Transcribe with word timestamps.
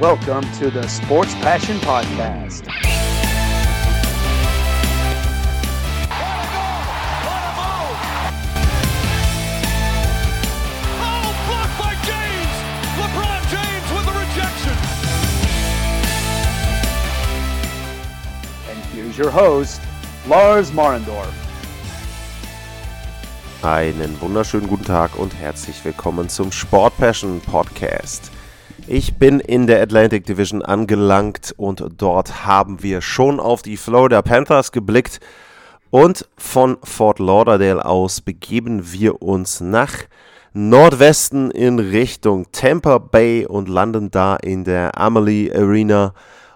Welcome 0.00 0.44
to 0.58 0.70
the 0.70 0.86
Sports 0.86 1.34
Passion 1.36 1.76
Podcast. 1.78 2.68
Oh, 11.00 11.34
blocked 11.46 11.78
by 11.78 11.94
James! 12.06 12.54
LeBron 13.00 13.42
James 13.50 13.88
with 13.92 14.06
the 14.06 14.14
rejection. 14.22 14.76
And 18.70 18.78
here's 18.94 19.18
your 19.18 19.30
host, 19.30 19.80
Lars 20.28 20.72
Marendorf. 20.72 21.32
Einen 23.62 24.20
wunderschönen 24.20 24.68
guten 24.68 24.84
Tag 24.84 25.16
und 25.18 25.34
herzlich 25.34 25.84
willkommen 25.84 26.28
zum 26.28 26.52
Sport 26.52 26.96
Passion 26.98 27.40
Podcast. 27.40 28.30
Ich 28.90 29.18
bin 29.18 29.38
in 29.38 29.66
der 29.66 29.82
Atlantic 29.82 30.24
Division 30.24 30.62
angelangt 30.62 31.52
und 31.58 31.84
dort 31.98 32.46
haben 32.46 32.82
wir 32.82 33.02
schon 33.02 33.38
auf 33.38 33.60
die 33.60 33.76
Florida 33.76 34.22
Panthers 34.22 34.72
geblickt 34.72 35.20
und 35.90 36.26
von 36.38 36.78
Fort 36.82 37.18
Lauderdale 37.18 37.84
aus 37.84 38.22
begeben 38.22 38.90
wir 38.90 39.20
uns 39.20 39.60
nach 39.60 39.92
Nordwesten 40.54 41.50
in 41.50 41.78
Richtung 41.78 42.46
Tampa 42.50 42.96
Bay 42.96 43.44
und 43.44 43.68
landen 43.68 44.10
da 44.10 44.36
in 44.36 44.64
der 44.64 44.96
Amalie 44.96 45.54
Arena. 45.54 46.14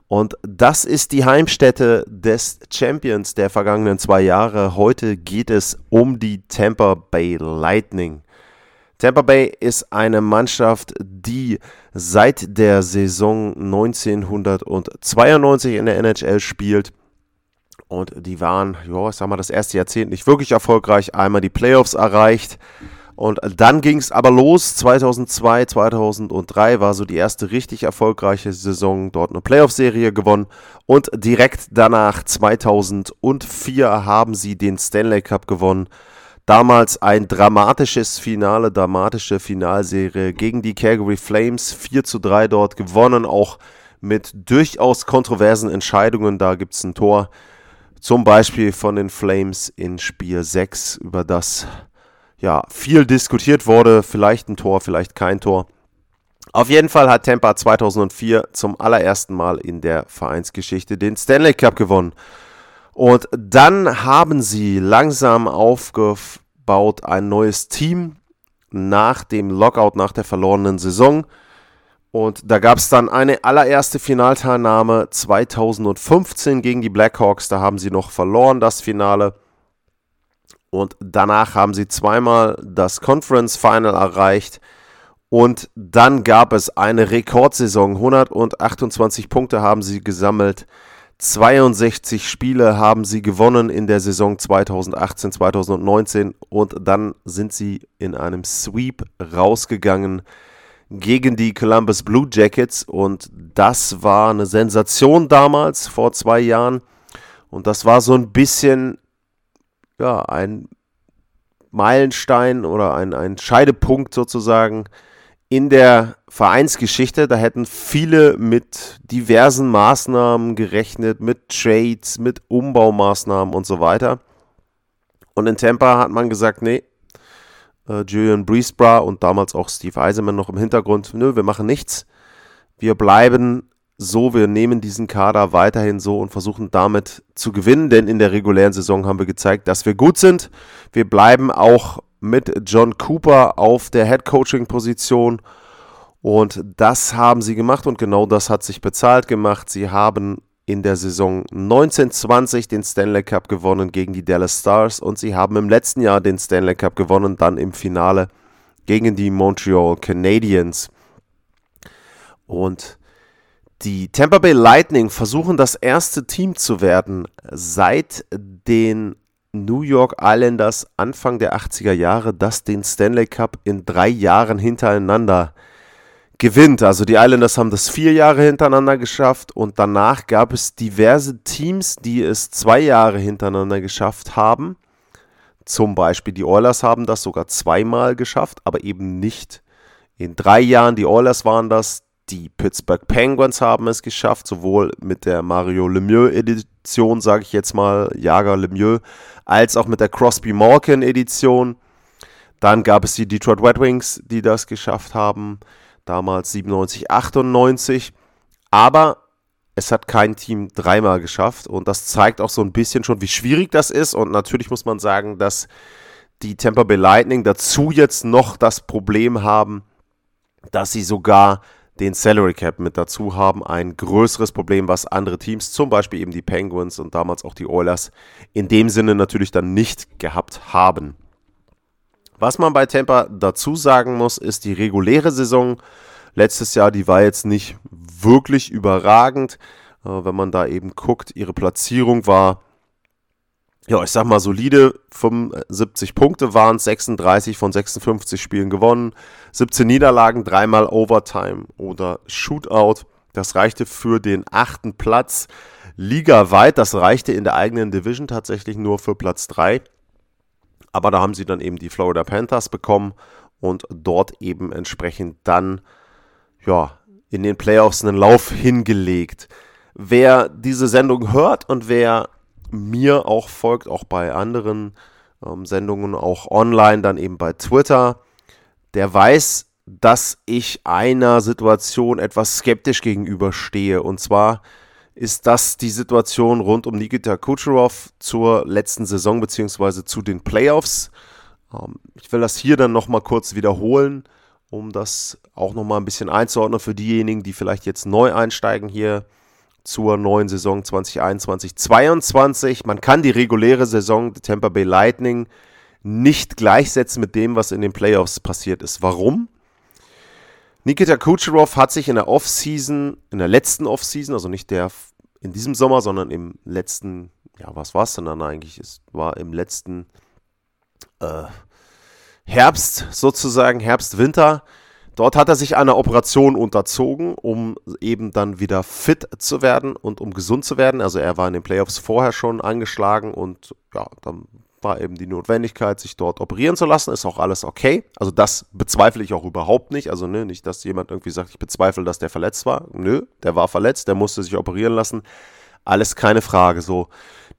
Und 0.09 0.35
das 0.41 0.87
ist 0.87 1.13
die 1.13 1.27
Heimstätte 1.27 2.03
des 2.09 2.61
Champions 2.73 3.35
der 3.35 3.51
vergangenen 3.51 3.99
zwei 3.99 4.23
Jahre. 4.23 4.75
Heute 4.75 5.19
geht 5.19 5.51
es 5.51 5.79
um 5.91 6.19
die 6.19 6.41
Tampa 6.49 6.95
Bay 6.95 7.37
Lightning. 7.39 8.23
Tampa 9.03 9.23
Bay 9.23 9.53
ist 9.59 9.93
eine 9.93 10.21
Mannschaft, 10.21 10.95
die 11.01 11.59
seit 11.93 12.57
der 12.57 12.85
Saison 12.85 13.53
1992 13.57 15.75
in 15.75 15.87
der 15.87 15.99
NHL 15.99 16.39
spielt. 16.39 16.93
Und 17.89 18.13
die 18.17 18.41
waren, 18.41 18.77
ja, 18.89 19.09
ich 19.09 19.17
sag 19.17 19.27
mal, 19.27 19.37
das 19.37 19.51
erste 19.51 19.77
Jahrzehnt 19.77 20.13
nicht 20.13 20.29
wirklich 20.29 20.53
erfolgreich. 20.53 21.17
Einmal 21.17 21.41
die 21.41 21.51
Playoffs 21.51 21.95
erreicht. 21.95 22.61
Und 23.17 23.41
dann 23.57 23.81
ging 23.81 23.99
es 23.99 24.13
aber 24.13 24.31
los. 24.31 24.77
2002, 24.77 25.65
2003 25.65 26.79
war 26.79 26.95
so 26.95 27.05
die 27.05 27.17
erste 27.17 27.51
richtig 27.51 27.83
erfolgreiche 27.83 28.53
Saison. 28.53 29.11
Dort 29.11 29.33
eine 29.33 29.41
Playoff-Serie 29.41 30.13
gewonnen. 30.13 30.47
Und 30.87 31.11
direkt 31.13 31.67
danach, 31.73 32.23
2004, 32.23 34.05
haben 34.05 34.35
sie 34.35 34.57
den 34.57 34.79
Stanley 34.79 35.23
Cup 35.23 35.49
gewonnen. 35.49 35.89
Damals 36.47 37.01
ein 37.01 37.29
dramatisches 37.29 38.19
Finale, 38.19 38.73
dramatische 38.73 39.39
Finalserie 39.39 40.33
gegen 40.33 40.61
die 40.61 40.75
Calgary 40.75 41.17
Flames. 41.17 41.73
4 41.73 42.03
zu 42.03 42.19
3 42.19 42.49
dort 42.49 42.77
gewonnen, 42.77 43.25
auch 43.25 43.59
mit 44.01 44.33
durchaus 44.35 45.07
kontroversen 45.07 45.71
Entscheidungen. 45.71 46.39
Da 46.39 46.57
gibt 46.57 46.75
es 46.75 46.83
ein 46.83 46.95
Tor, 46.95 47.31
zum 48.01 48.25
Beispiel 48.25 48.73
von 48.73 48.97
den 48.97 49.09
Flames 49.09 49.69
in 49.69 50.01
Spiel 50.01 50.43
6, 50.43 50.97
über 50.97 51.23
das 51.23 51.69
ja 52.39 52.65
viel 52.69 53.07
diskutiert 53.07 53.69
wurde. 53.69 54.03
Vielleicht 54.03 54.49
ein 54.49 54.57
Tor, 54.57 54.81
vielleicht 54.81 55.15
kein 55.15 55.39
Tor. 55.39 55.69
Auf 56.53 56.69
jeden 56.69 56.89
Fall 56.89 57.09
hat 57.09 57.25
Tampa 57.25 57.55
2004 57.55 58.49
zum 58.53 58.79
allerersten 58.81 59.33
Mal 59.33 59.59
in 59.59 59.81
der 59.81 60.07
Vereinsgeschichte 60.09 60.99
den 60.99 61.17
Stanley 61.17 61.55
Cup 61.55 61.77
gewonnen. 61.77 62.13
Und 62.95 63.29
dann 63.33 64.05
haben 64.05 64.43
sie 64.43 64.79
langsam 64.79 65.49
aufgebaut 65.49 67.05
ein 67.05 67.29
neues 67.29 67.69
Team 67.69 68.17
nach 68.71 69.25
dem 69.25 69.51
Lockout, 69.51 69.97
nach 69.97 70.13
der 70.13 70.25
verlorenen 70.25 70.79
Saison. 70.79 71.27
Und 72.11 72.41
da 72.45 72.59
gab 72.59 72.77
es 72.77 72.91
dann 72.91 73.09
eine 73.09 73.43
allererste 73.43 73.99
Finalteilnahme 73.99 75.09
2015 75.11 76.61
gegen 76.61 76.83
die 76.83 76.91
Blackhawks. 76.91 77.49
Da 77.49 77.61
haben 77.61 77.79
sie 77.79 77.91
noch 77.91 78.11
verloren, 78.11 78.61
das 78.61 78.83
Finale. 78.83 79.35
Und 80.69 80.97
danach 81.01 81.55
haben 81.55 81.73
sie 81.73 81.89
zweimal 81.89 82.59
das 82.63 83.01
Conference 83.01 83.57
Final 83.57 83.95
erreicht. 83.95 84.61
Und 85.31 85.71
dann 85.75 86.25
gab 86.25 86.53
es 86.53 86.77
eine 86.77 87.11
Rekordsaison. 87.11 87.97
128 87.97 89.31
Punkte 89.31 89.63
haben 89.63 89.81
sie 89.81 90.01
gesammelt. 90.01 90.67
62 91.23 92.29
Spiele 92.29 92.79
haben 92.79 93.05
sie 93.05 93.23
gewonnen 93.23 93.71
in 93.71 93.87
der 93.87 94.01
Saison 94.01 94.41
2018, 94.41 95.31
2019 95.31 96.35
und 96.49 96.75
dann 96.81 97.15
sind 97.25 97.53
sie 97.53 97.87
in 98.01 98.17
einem 98.17 98.43
Sweep 98.43 99.05
rausgegangen 99.33 100.23
gegen 100.91 101.37
die 101.37 101.55
Columbus 101.55 102.03
Blue 102.03 102.27
Jackets 102.29 102.83
und 102.83 103.31
das 103.55 104.03
war 104.03 104.31
eine 104.31 104.47
Sensation 104.47 105.29
damals 105.29 105.87
vor 105.87 106.11
zwei 106.11 106.41
Jahren 106.41 106.83
und 107.51 107.69
das 107.69 107.85
war 107.85 108.01
so 108.01 108.15
ein 108.15 108.33
bisschen 108.33 108.99
ja 110.01 110.23
ein 110.23 110.69
Meilenstein 111.71 112.65
oder 112.65 112.95
ein, 112.95 113.15
ein 113.15 113.39
Scheidepunkt 113.39 114.13
sozusagen 114.13 114.87
in 115.49 115.71
der 115.71 116.17
Vereinsgeschichte. 116.33 117.29
Da 117.29 117.37
hätten 117.37 117.67
viele 117.67 118.39
mit 118.39 119.01
diversen 119.03 119.69
Maßnahmen 119.69 120.57
gerechnet, 120.57 121.21
mit 121.21 121.51
Trades, 121.51 122.19
mit 122.19 122.41
Umbaumaßnahmen 122.49 123.53
und 123.53 123.67
so 123.67 123.81
weiter. 123.81 124.19
Und 125.35 125.47
in 125.47 125.59
Tampa 125.59 125.99
hat 125.99 126.11
man 126.11 126.31
gesagt, 126.31 126.63
nee, 126.63 126.85
äh, 127.87 128.01
Julian 128.07 128.47
Breesbra 128.47 128.97
und 128.99 129.23
damals 129.23 129.55
auch 129.55 129.69
Steve 129.69 130.01
Eisenman 130.01 130.35
noch 130.35 130.49
im 130.49 130.57
Hintergrund, 130.57 131.13
nö, 131.13 131.37
wir 131.37 131.43
machen 131.43 131.67
nichts. 131.67 132.07
Wir 132.79 132.95
bleiben 132.95 133.69
so, 133.99 134.33
wir 134.33 134.47
nehmen 134.47 134.81
diesen 134.81 135.09
Kader 135.09 135.53
weiterhin 135.53 136.01
so 136.01 136.19
und 136.19 136.31
versuchen 136.31 136.71
damit 136.71 137.23
zu 137.35 137.53
gewinnen, 137.53 137.91
denn 137.91 138.09
in 138.09 138.19
der 138.19 138.33
regulären 138.33 138.73
Saison 138.73 139.05
haben 139.05 139.19
wir 139.19 139.27
gezeigt, 139.27 139.69
dass 139.69 139.85
wir 139.85 139.95
gut 139.95 140.17
sind. 140.17 140.51
Wir 140.95 141.09
bleiben 141.09 141.51
auch 141.51 141.99
mit 142.21 142.51
John 142.65 142.97
Cooper 142.97 143.59
auf 143.59 143.91
der 143.91 144.07
Head 144.07 144.25
Coaching 144.25 144.65
Position 144.65 145.43
und 146.23 146.65
das 146.77 147.15
haben 147.15 147.43
sie 147.43 147.57
gemacht 147.57 147.87
und 147.87 147.99
genau 147.99 148.27
das 148.27 148.49
hat 148.49 148.63
sich 148.63 148.81
bezahlt 148.81 149.27
gemacht. 149.27 149.69
Sie 149.69 149.91
haben 149.91 150.39
in 150.67 150.85
der 150.85 150.95
Saison 150.95 151.45
1920 151.51 152.69
den 152.69 152.85
Stanley 152.85 153.25
Cup 153.25 153.49
gewonnen 153.49 153.91
gegen 153.91 154.13
die 154.13 154.25
Dallas 154.25 154.61
Stars 154.61 155.01
und 155.01 155.19
sie 155.19 155.35
haben 155.35 155.57
im 155.57 155.69
letzten 155.69 156.01
Jahr 156.01 156.21
den 156.21 156.39
Stanley 156.39 156.77
Cup 156.77 156.95
gewonnen, 156.95 157.37
dann 157.37 157.59
im 157.59 157.73
Finale 157.73 158.29
gegen 158.87 159.17
die 159.17 159.31
Montreal 159.33 159.97
Canadiens. 159.97 160.91
Und 162.47 162.99
die 163.83 164.09
Tampa 164.09 164.39
Bay 164.39 164.53
Lightning 164.53 165.11
versuchen 165.11 165.57
das 165.57 165.75
erste 165.75 166.25
Team 166.29 166.55
zu 166.55 166.81
werden 166.81 167.27
seit 167.51 168.25
den 168.31 169.17
New 169.51 169.83
York 169.83 170.15
Islanders 170.21 170.87
Anfang 170.97 171.41
der 171.41 171.57
80er 171.57 171.93
Jahre, 171.93 172.33
das 172.33 172.63
den 172.63 172.85
Stanley 172.85 173.27
Cup 173.27 173.59
in 173.65 173.85
drei 173.85 174.07
Jahren 174.07 174.61
hintereinander 174.61 175.53
gewinnt. 176.43 176.83
Also 176.83 177.05
die 177.05 177.15
Islanders 177.15 177.57
haben 177.57 177.71
das 177.71 177.89
vier 177.89 178.13
Jahre 178.13 178.43
hintereinander 178.43 178.99
geschafft 178.99 179.55
und 179.55 179.79
danach 179.79 180.27
gab 180.27 180.53
es 180.53 180.75
diverse 180.75 181.41
Teams, 181.45 181.95
die 181.95 182.21
es 182.21 182.51
zwei 182.51 182.81
Jahre 182.81 183.21
hintereinander 183.21 183.81
geschafft 183.81 184.35
haben. 184.35 184.77
Zum 185.65 185.95
Beispiel 185.95 186.35
die 186.35 186.43
Oilers 186.43 186.83
haben 186.83 187.07
das 187.07 187.23
sogar 187.23 187.47
zweimal 187.47 188.17
geschafft, 188.17 188.59
aber 188.65 188.83
eben 188.83 189.21
nicht 189.21 189.63
in 190.19 190.35
drei 190.35 190.59
Jahren. 190.59 190.97
Die 190.97 191.07
Oilers 191.07 191.45
waren 191.45 191.71
das, 191.71 192.03
die 192.29 192.49
Pittsburgh 192.49 193.07
Penguins 193.07 193.61
haben 193.61 193.87
es 193.87 194.03
geschafft, 194.03 194.49
sowohl 194.49 194.91
mit 195.01 195.25
der 195.27 195.43
Mario 195.43 195.87
Lemieux 195.87 196.33
Edition, 196.35 197.21
sage 197.21 197.43
ich 197.43 197.53
jetzt 197.53 197.73
mal, 197.73 198.11
Jager 198.19 198.57
Lemieux, 198.57 199.01
als 199.45 199.77
auch 199.77 199.87
mit 199.87 200.01
der 200.01 200.09
Crosby 200.09 200.53
Malkin 200.53 201.03
Edition. 201.03 201.77
Dann 202.59 202.83
gab 202.83 203.05
es 203.05 203.15
die 203.15 203.29
Detroit 203.29 203.63
Red 203.63 203.79
Wings, 203.79 204.21
die 204.25 204.43
das 204.43 204.67
geschafft 204.67 205.15
haben, 205.15 205.61
damals 206.05 206.53
97, 206.53 207.11
98. 207.11 208.13
Aber 208.71 209.19
es 209.75 209.91
hat 209.91 210.07
kein 210.07 210.37
Team 210.37 210.69
dreimal 210.69 211.21
geschafft 211.21 211.67
und 211.67 211.89
das 211.89 212.07
zeigt 212.07 212.41
auch 212.41 212.51
so 212.51 212.63
ein 212.63 212.73
bisschen 212.73 213.05
schon, 213.05 213.21
wie 213.21 213.29
schwierig 213.29 213.71
das 213.71 213.91
ist. 213.91 214.15
Und 214.15 214.31
natürlich 214.31 214.71
muss 214.71 214.85
man 214.85 214.99
sagen, 214.99 215.39
dass 215.39 215.69
die 216.43 216.57
Tampa 216.57 216.83
Bay 216.83 216.97
Lightning 216.97 217.45
dazu 217.45 217.91
jetzt 217.91 218.25
noch 218.25 218.57
das 218.57 218.81
Problem 218.81 219.43
haben, 219.43 219.83
dass 220.71 220.93
sie 220.93 221.03
sogar 221.03 221.63
den 222.01 222.15
Salary 222.15 222.55
Cap 222.55 222.79
mit 222.79 222.97
dazu 222.97 223.37
haben. 223.37 223.65
Ein 223.65 223.97
größeres 223.97 224.53
Problem, 224.53 224.89
was 224.89 225.07
andere 225.07 225.39
Teams, 225.39 225.73
zum 225.73 225.89
Beispiel 225.89 226.21
eben 226.21 226.33
die 226.33 226.43
Penguins 226.43 226.99
und 226.99 227.15
damals 227.15 227.45
auch 227.45 227.55
die 227.55 227.69
Oilers, 227.69 228.11
in 228.53 228.69
dem 228.69 228.89
Sinne 228.89 229.15
natürlich 229.15 229.51
dann 229.51 229.75
nicht 229.75 230.19
gehabt 230.19 230.73
haben. 230.73 231.17
Was 232.43 232.59
man 232.59 232.73
bei 232.73 232.87
Tampa 232.87 233.29
dazu 233.31 233.77
sagen 233.77 234.17
muss, 234.17 234.37
ist 234.37 234.65
die 234.65 234.73
reguläre 234.73 235.31
Saison. 235.31 235.81
Letztes 236.35 236.75
Jahr, 236.75 236.91
die 236.91 237.07
war 237.07 237.23
jetzt 237.23 237.47
nicht 237.47 237.77
wirklich 237.93 238.69
überragend. 238.69 239.61
Äh, 240.05 240.09
wenn 240.09 240.35
man 240.35 240.51
da 240.51 240.67
eben 240.67 240.97
guckt, 240.97 241.31
ihre 241.37 241.53
Platzierung 241.53 242.27
war 242.27 242.61
ja, 243.87 244.03
ich 244.03 244.11
sag 244.11 244.25
mal 244.25 244.41
solide 244.41 244.99
75 245.13 246.17
Punkte 246.17 246.53
waren 246.53 246.81
36 246.81 247.57
von 247.57 247.71
56 247.71 248.43
Spielen 248.43 248.71
gewonnen, 248.71 249.15
17 249.53 249.87
Niederlagen, 249.87 250.43
dreimal 250.43 250.87
Overtime 250.87 251.67
oder 251.77 252.19
Shootout. 252.27 253.03
Das 253.35 253.55
reichte 253.55 253.87
für 253.87 254.19
den 254.19 254.45
achten 254.51 254.95
Platz 254.95 255.47
ligaweit. 255.95 256.77
Das 256.77 256.97
reichte 256.97 257.31
in 257.33 257.45
der 257.45 257.55
eigenen 257.55 257.93
Division 257.93 258.27
tatsächlich 258.27 258.77
nur 258.77 258.99
für 258.99 259.15
Platz 259.15 259.47
3. 259.47 259.83
Aber 260.93 261.11
da 261.11 261.21
haben 261.21 261.35
sie 261.35 261.45
dann 261.45 261.61
eben 261.61 261.77
die 261.77 261.89
Florida 261.89 262.23
Panthers 262.23 262.69
bekommen 262.69 263.15
und 263.61 263.85
dort 263.91 264.33
eben 264.41 264.73
entsprechend 264.73 265.37
dann 265.45 265.81
ja, 266.67 266.99
in 267.31 267.43
den 267.43 267.57
Playoffs 267.57 268.05
einen 268.05 268.17
Lauf 268.17 268.51
hingelegt. 268.51 269.49
Wer 269.95 270.49
diese 270.49 270.89
Sendung 270.89 271.33
hört 271.33 271.69
und 271.69 271.89
wer 271.89 272.29
mir 272.71 273.27
auch 273.27 273.49
folgt, 273.49 273.89
auch 273.89 274.05
bei 274.05 274.33
anderen 274.33 274.95
ähm, 275.45 275.67
Sendungen, 275.67 276.15
auch 276.15 276.51
online, 276.51 277.03
dann 277.03 277.19
eben 277.19 277.39
bei 277.39 277.53
Twitter, 277.53 278.21
der 278.95 279.13
weiß, 279.13 279.67
dass 279.87 280.39
ich 280.47 280.81
einer 280.85 281.41
Situation 281.41 282.19
etwas 282.19 282.59
skeptisch 282.59 283.01
gegenüberstehe. 283.01 284.03
Und 284.03 284.21
zwar 284.21 284.63
ist 285.15 285.47
das 285.47 285.77
die 285.77 285.91
Situation 285.91 286.61
rund 286.61 286.87
um 286.87 286.97
Nikita 286.97 287.37
Kucherov 287.37 288.11
zur 288.19 288.67
letzten 288.67 289.07
Saison 289.07 289.41
beziehungsweise 289.41 290.05
zu 290.05 290.23
den 290.23 290.41
Playoffs. 290.41 291.11
Ähm, 291.73 291.97
ich 292.21 292.31
will 292.33 292.41
das 292.41 292.57
hier 292.57 292.77
dann 292.77 292.93
nochmal 292.93 293.21
kurz 293.21 293.55
wiederholen, 293.55 294.25
um 294.71 294.93
das 294.93 295.39
auch 295.55 295.75
nochmal 295.75 296.01
ein 296.01 296.05
bisschen 296.05 296.31
einzuordnen 296.31 296.81
für 296.81 296.95
diejenigen, 296.95 297.43
die 297.43 297.53
vielleicht 297.53 297.85
jetzt 297.85 298.07
neu 298.07 298.33
einsteigen 298.33 298.89
hier 298.89 299.27
zur 299.85 300.17
neuen 300.17 300.49
Saison 300.49 300.83
2021-22. 300.83 302.87
Man 302.87 303.01
kann 303.01 303.23
die 303.23 303.31
reguläre 303.31 303.87
Saison 303.87 304.33
der 304.33 304.43
Tampa 304.43 304.69
Bay 304.69 304.85
Lightning 304.85 305.49
nicht 306.03 306.57
gleichsetzen 306.57 307.21
mit 307.21 307.35
dem, 307.35 307.57
was 307.57 307.73
in 307.73 307.81
den 307.81 307.93
Playoffs 307.93 308.41
passiert 308.41 308.83
ist. 308.83 309.03
Warum? 309.03 309.49
Nikita 310.85 311.17
Kucherov 311.17 311.77
hat 311.77 311.93
sich 311.93 312.09
in 312.09 312.17
der 312.17 312.29
Offseason, 312.29 313.17
in 313.31 313.39
der 313.39 313.49
letzten 313.49 313.87
Offseason, 313.87 314.35
also 314.35 314.49
nicht 314.49 314.71
der 314.71 314.91
in 315.41 315.53
diesem 315.53 315.75
Sommer, 315.75 316.01
sondern 316.01 316.31
im 316.31 316.55
letzten, 316.65 317.31
ja, 317.59 317.75
was 317.75 317.95
war 317.95 318.05
es 318.05 318.15
denn 318.15 318.25
dann 318.25 318.43
eigentlich? 318.43 318.79
Es 318.79 319.01
war 319.13 319.37
im 319.37 319.53
letzten 319.53 320.07
äh, 321.21 321.45
Herbst 322.45 323.07
sozusagen, 323.11 323.81
Herbst-Winter. 323.81 324.63
Dort 325.15 325.37
hat 325.37 325.49
er 325.49 325.57
sich 325.57 325.77
einer 325.77 325.99
Operation 325.99 326.57
unterzogen, 326.57 327.35
um 327.35 327.77
eben 328.01 328.31
dann 328.31 328.61
wieder 328.61 328.83
fit 328.83 329.29
zu 329.39 329.63
werden 329.63 329.95
und 329.95 330.21
um 330.21 330.33
gesund 330.33 330.65
zu 330.65 330.79
werden. 330.79 331.01
Also 331.01 331.19
er 331.19 331.37
war 331.37 331.47
in 331.49 331.53
den 331.53 331.63
Playoffs 331.63 331.99
vorher 331.99 332.33
schon 332.33 332.61
angeschlagen 332.61 333.35
und 333.35 333.75
ja, 333.95 334.07
dann 334.23 334.47
war 334.85 335.01
eben 335.01 335.15
die 335.15 335.27
Notwendigkeit, 335.27 336.01
sich 336.01 336.17
dort 336.17 336.41
operieren 336.41 336.77
zu 336.77 336.87
lassen. 336.87 337.13
Ist 337.13 337.25
auch 337.25 337.39
alles 337.39 337.65
okay. 337.65 338.05
Also 338.17 338.31
das 338.31 338.67
bezweifle 338.73 339.23
ich 339.23 339.33
auch 339.35 339.45
überhaupt 339.45 339.93
nicht. 339.93 340.11
Also 340.11 340.27
ne, 340.27 340.45
nicht, 340.45 340.67
dass 340.67 340.85
jemand 340.85 341.11
irgendwie 341.11 341.31
sagt, 341.31 341.51
ich 341.51 341.59
bezweifle, 341.59 342.05
dass 342.05 342.19
der 342.19 342.31
verletzt 342.31 342.67
war. 342.67 342.87
Nö, 342.93 343.23
der 343.43 343.55
war 343.55 343.69
verletzt, 343.69 344.09
der 344.09 344.15
musste 344.15 344.43
sich 344.43 344.57
operieren 344.57 344.95
lassen. 344.95 345.23
Alles 345.85 346.17
keine 346.17 346.43
Frage. 346.43 346.83
So 346.83 347.09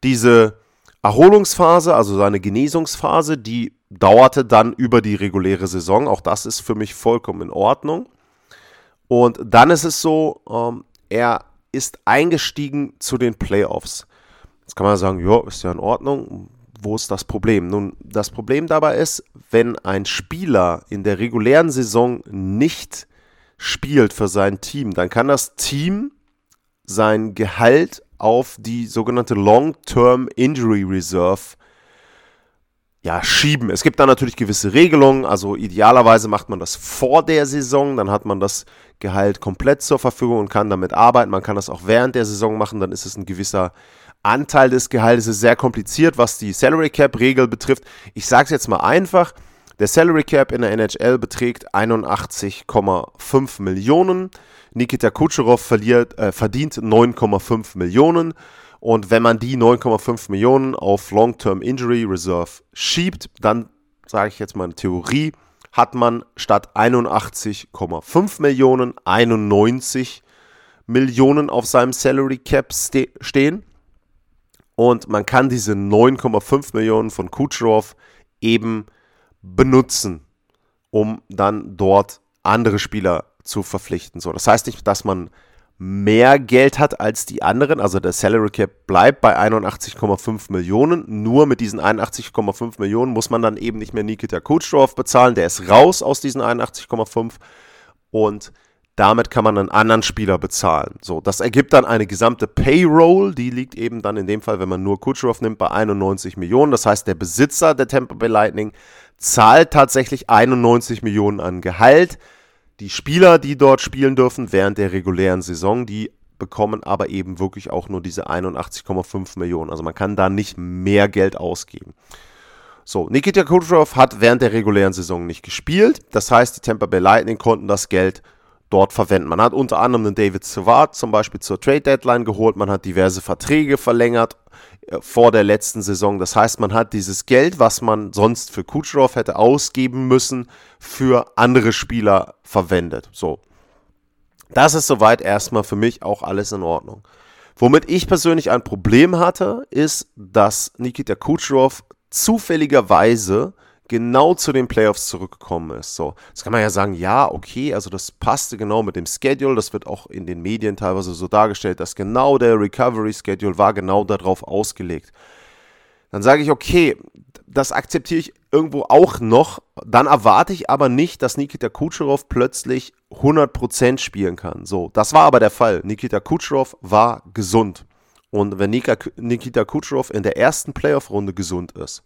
diese 0.03 0.57
Erholungsphase, 1.01 1.93
also 1.93 2.15
seine 2.15 2.39
Genesungsphase, 2.39 3.37
die 3.37 3.73
dauerte 3.89 4.45
dann 4.45 4.73
über 4.73 5.01
die 5.01 5.15
reguläre 5.15 5.67
Saison. 5.67 6.07
Auch 6.07 6.21
das 6.21 6.45
ist 6.45 6.61
für 6.61 6.75
mich 6.75 6.93
vollkommen 6.93 7.41
in 7.41 7.51
Ordnung. 7.51 8.07
Und 9.07 9.39
dann 9.43 9.69
ist 9.69 9.83
es 9.83 10.01
so, 10.01 10.41
ähm, 10.49 10.85
er 11.09 11.45
ist 11.71 11.99
eingestiegen 12.05 12.93
zu 12.99 13.17
den 13.17 13.35
Playoffs. 13.35 14.07
Jetzt 14.61 14.75
kann 14.75 14.85
man 14.85 14.97
sagen, 14.97 15.19
ja, 15.19 15.45
ist 15.45 15.63
ja 15.63 15.71
in 15.71 15.79
Ordnung 15.79 16.49
wo 16.83 16.95
ist 16.95 17.11
das 17.11 17.23
Problem? 17.23 17.67
Nun, 17.67 17.95
das 17.99 18.29
Problem 18.29 18.67
dabei 18.67 18.97
ist, 18.97 19.23
wenn 19.49 19.77
ein 19.79 20.05
Spieler 20.05 20.83
in 20.89 21.03
der 21.03 21.19
regulären 21.19 21.71
Saison 21.71 22.21
nicht 22.29 23.07
spielt 23.57 24.13
für 24.13 24.27
sein 24.27 24.61
Team, 24.61 24.93
dann 24.93 25.09
kann 25.09 25.27
das 25.27 25.55
Team 25.55 26.11
sein 26.85 27.33
Gehalt 27.33 28.03
auf 28.17 28.57
die 28.59 28.85
sogenannte 28.87 29.33
Long-Term 29.33 30.29
Injury 30.35 30.83
Reserve 30.83 31.55
ja, 33.03 33.21
schieben. 33.21 33.69
Es 33.69 33.83
gibt 33.83 33.99
da 33.99 34.05
natürlich 34.05 34.37
gewisse 34.37 34.73
Regelungen, 34.73 35.25
also 35.25 35.57
idealerweise 35.57 36.29
macht 36.29 36.47
man 36.47 36.59
das 36.59 36.77
vor 36.77 37.21
der 37.21 37.45
Saison, 37.45 37.97
dann 37.97 38.09
hat 38.09 38.23
man 38.23 38.39
das 38.39 38.65
Gehalt 38.99 39.41
komplett 39.41 39.81
zur 39.81 39.99
Verfügung 39.99 40.39
und 40.39 40.49
kann 40.49 40.69
damit 40.69 40.93
arbeiten. 40.93 41.29
Man 41.29 41.43
kann 41.43 41.57
das 41.57 41.69
auch 41.69 41.81
während 41.83 42.15
der 42.15 42.23
Saison 42.23 42.57
machen, 42.57 42.79
dann 42.79 42.93
ist 42.93 43.05
es 43.05 43.17
ein 43.17 43.25
gewisser 43.25 43.73
Anteil 44.23 44.69
des 44.69 44.89
Gehaltes 44.89 45.27
ist 45.27 45.41
sehr 45.41 45.57
kompliziert, 45.57 46.17
was 46.17 46.37
die 46.37 46.53
Salary 46.53 46.89
Cap 46.89 47.19
Regel 47.19 47.49
betrifft. 47.49 47.83
Ich 48.13 48.25
sage 48.25 48.45
es 48.45 48.51
jetzt 48.51 48.69
mal 48.69 48.77
einfach. 48.77 49.33
Der 49.79 49.87
Salary 49.87 50.23
Cap 50.23 50.53
in 50.53 50.61
der 50.61 50.71
NHL 50.71 51.17
beträgt 51.17 51.75
81,5 51.75 53.61
Millionen. 53.61 54.31
Nikita 54.71 55.09
Kucherov 55.09 55.59
verliert, 55.59 56.17
äh, 56.17 56.31
verdient 56.31 56.77
9,5 56.77 57.77
Millionen. 57.77 58.33
Und 58.83 59.11
wenn 59.11 59.23
man 59.23 59.39
die 59.39 59.55
9,5 59.55 60.29
Millionen 60.29 60.75
auf 60.75 61.11
Long-Term 61.11 61.61
Injury 61.61 62.03
Reserve 62.03 62.51
schiebt, 62.73 63.29
dann 63.39 63.69
sage 64.07 64.27
ich 64.27 64.39
jetzt 64.39 64.57
mal 64.57 64.65
eine 64.65 64.75
Theorie, 64.75 65.31
hat 65.71 65.95
man 65.95 66.25
statt 66.35 66.75
81,5 66.75 68.41
Millionen 68.41 68.93
91 69.05 70.21
Millionen 70.85 71.49
auf 71.49 71.65
seinem 71.65 71.93
Salary 71.93 72.39
Cap 72.39 72.73
ste 72.73 73.07
stehen. 73.21 73.63
Und 74.75 75.07
man 75.07 75.25
kann 75.25 75.47
diese 75.47 75.71
9,5 75.71 76.75
Millionen 76.75 77.09
von 77.09 77.31
Kucherov 77.31 77.95
eben 78.41 78.87
benutzen, 79.41 80.25
um 80.89 81.21
dann 81.29 81.77
dort 81.77 82.19
andere 82.43 82.79
Spieler 82.79 83.27
zu 83.45 83.63
verpflichten. 83.63 84.19
So, 84.19 84.33
das 84.33 84.45
heißt 84.45 84.65
nicht, 84.65 84.85
dass 84.85 85.05
man 85.05 85.29
mehr 85.77 86.39
Geld 86.39 86.79
hat 86.79 86.99
als 86.99 87.25
die 87.25 87.41
anderen. 87.41 87.79
Also 87.79 87.99
der 87.99 88.13
Salary 88.13 88.49
Cap 88.49 88.87
bleibt 88.87 89.21
bei 89.21 89.37
81,5 89.37 90.51
Millionen. 90.51 91.03
Nur 91.23 91.45
mit 91.45 91.59
diesen 91.59 91.79
81,5 91.79 92.79
Millionen 92.79 93.11
muss 93.11 93.29
man 93.29 93.41
dann 93.41 93.57
eben 93.57 93.79
nicht 93.79 93.93
mehr 93.93 94.03
Nikita 94.03 94.39
Kucherov 94.39 94.95
bezahlen. 94.95 95.35
Der 95.35 95.47
ist 95.47 95.67
raus 95.69 96.01
aus 96.01 96.21
diesen 96.21 96.41
81,5 96.41 97.33
und 98.11 98.51
damit 98.95 99.31
kann 99.31 99.43
man 99.43 99.57
einen 99.57 99.69
anderen 99.69 100.03
Spieler 100.03 100.37
bezahlen. 100.37 100.97
So, 101.01 101.19
das 101.19 101.39
ergibt 101.39 101.73
dann 101.73 101.83
eine 101.83 102.05
gesamte 102.05 102.45
Payroll, 102.45 103.33
die 103.33 103.49
liegt 103.49 103.73
eben 103.73 104.03
dann 104.03 104.17
in 104.17 104.27
dem 104.27 104.41
Fall, 104.41 104.59
wenn 104.59 104.69
man 104.69 104.83
nur 104.83 104.99
Kucherov 104.99 105.41
nimmt, 105.41 105.57
bei 105.57 105.71
91 105.71 106.37
Millionen. 106.37 106.71
Das 106.71 106.85
heißt, 106.85 107.07
der 107.07 107.15
Besitzer 107.15 107.73
der 107.73 107.87
Tampa 107.87 108.13
Bay 108.13 108.29
Lightning 108.29 108.71
zahlt 109.17 109.71
tatsächlich 109.71 110.29
91 110.29 111.01
Millionen 111.01 111.39
an 111.39 111.61
Gehalt. 111.61 112.19
Die 112.83 112.89
Spieler, 112.89 113.39
die 113.39 113.57
dort 113.57 113.79
spielen 113.79 114.17
dürfen 114.17 114.51
während 114.51 114.77
der 114.77 114.91
regulären 114.91 115.41
Saison, 115.41 115.85
die 115.85 116.11
bekommen 116.37 116.83
aber 116.83 117.07
eben 117.07 117.39
wirklich 117.39 117.69
auch 117.69 117.87
nur 117.87 118.01
diese 118.01 118.29
81,5 118.29 119.39
Millionen. 119.39 119.71
Also 119.71 119.83
man 119.83 119.95
kann 119.95 120.17
da 120.17 120.27
nicht 120.27 120.57
mehr 120.57 121.07
Geld 121.07 121.37
ausgeben. 121.37 121.93
So, 122.83 123.07
Nikita 123.07 123.45
Kucherov 123.45 123.95
hat 123.95 124.19
während 124.19 124.41
der 124.41 124.51
regulären 124.51 124.91
Saison 124.91 125.25
nicht 125.25 125.43
gespielt. 125.43 126.01
Das 126.11 126.29
heißt, 126.29 126.57
die 126.57 126.59
Tampa 126.59 126.85
Bay 126.87 126.99
Lightning 126.99 127.37
konnten 127.37 127.69
das 127.69 127.87
Geld 127.87 128.21
dort 128.69 128.91
verwenden. 128.91 129.29
Man 129.29 129.39
hat 129.39 129.53
unter 129.53 129.79
anderem 129.79 130.03
den 130.03 130.15
David 130.15 130.43
Savard 130.43 130.93
zum 130.93 131.09
Beispiel 131.09 131.39
zur 131.39 131.61
Trade 131.61 131.79
Deadline 131.79 132.25
geholt, 132.25 132.57
man 132.57 132.69
hat 132.69 132.83
diverse 132.83 133.21
Verträge 133.21 133.77
verlängert 133.77 134.35
vor 135.01 135.31
der 135.31 135.43
letzten 135.43 135.81
Saison. 135.81 136.19
Das 136.19 136.35
heißt, 136.35 136.59
man 136.59 136.73
hat 136.73 136.93
dieses 136.93 137.25
Geld, 137.25 137.59
was 137.59 137.81
man 137.81 138.13
sonst 138.13 138.51
für 138.51 138.63
Kucherov 138.63 139.15
hätte 139.15 139.35
ausgeben 139.35 140.07
müssen, 140.07 140.49
für 140.79 141.31
andere 141.37 141.73
Spieler 141.73 142.35
verwendet. 142.43 143.09
So. 143.11 143.39
Das 144.49 144.73
ist 144.73 144.87
soweit 144.87 145.21
erstmal 145.21 145.63
für 145.63 145.75
mich 145.75 146.03
auch 146.03 146.21
alles 146.21 146.51
in 146.51 146.63
Ordnung. 146.63 147.07
Womit 147.55 147.89
ich 147.89 148.07
persönlich 148.07 148.51
ein 148.51 148.63
Problem 148.63 149.17
hatte, 149.17 149.65
ist, 149.69 150.07
dass 150.15 150.71
Nikita 150.77 151.15
Kucherov 151.15 151.83
zufälligerweise 152.09 153.53
genau 153.87 154.33
zu 154.33 154.51
den 154.51 154.67
Playoffs 154.67 155.07
zurückgekommen 155.07 155.77
ist. 155.79 155.95
So, 155.95 156.15
das 156.31 156.43
kann 156.43 156.51
man 156.51 156.61
ja 156.61 156.69
sagen, 156.69 156.93
ja, 156.93 157.29
okay, 157.29 157.73
also 157.73 157.89
das 157.89 158.11
passte 158.11 158.57
genau 158.57 158.83
mit 158.83 158.95
dem 158.95 159.05
Schedule. 159.05 159.55
Das 159.55 159.73
wird 159.73 159.87
auch 159.87 160.07
in 160.07 160.25
den 160.25 160.41
Medien 160.41 160.77
teilweise 160.77 161.13
so 161.13 161.27
dargestellt, 161.27 161.79
dass 161.79 161.95
genau 161.95 162.37
der 162.37 162.59
Recovery 162.59 163.13
Schedule 163.13 163.57
war 163.57 163.73
genau 163.73 164.03
darauf 164.03 164.43
ausgelegt. 164.43 165.11
Dann 166.11 166.21
sage 166.21 166.43
ich, 166.43 166.51
okay, 166.51 166.97
das 167.47 167.71
akzeptiere 167.71 168.19
ich 168.19 168.33
irgendwo 168.51 168.83
auch 168.83 169.19
noch. 169.19 169.59
Dann 169.85 170.07
erwarte 170.07 170.53
ich 170.53 170.69
aber 170.69 170.89
nicht, 170.89 171.21
dass 171.21 171.37
Nikita 171.37 171.69
Kucherov 171.69 172.29
plötzlich 172.29 172.93
100% 173.11 173.97
spielen 173.97 174.35
kann. 174.35 174.65
So, 174.65 174.89
das 174.93 175.13
war 175.13 175.23
aber 175.23 175.39
der 175.39 175.49
Fall. 175.49 175.81
Nikita 175.83 176.19
Kucherov 176.19 176.77
war 176.81 177.23
gesund. 177.33 177.85
Und 178.29 178.57
wenn 178.57 178.69
Nikita 178.69 179.65
Kucherov 179.65 180.11
in 180.11 180.23
der 180.23 180.37
ersten 180.37 180.73
Playoff-Runde 180.73 181.33
gesund 181.33 181.73
ist, 181.73 182.03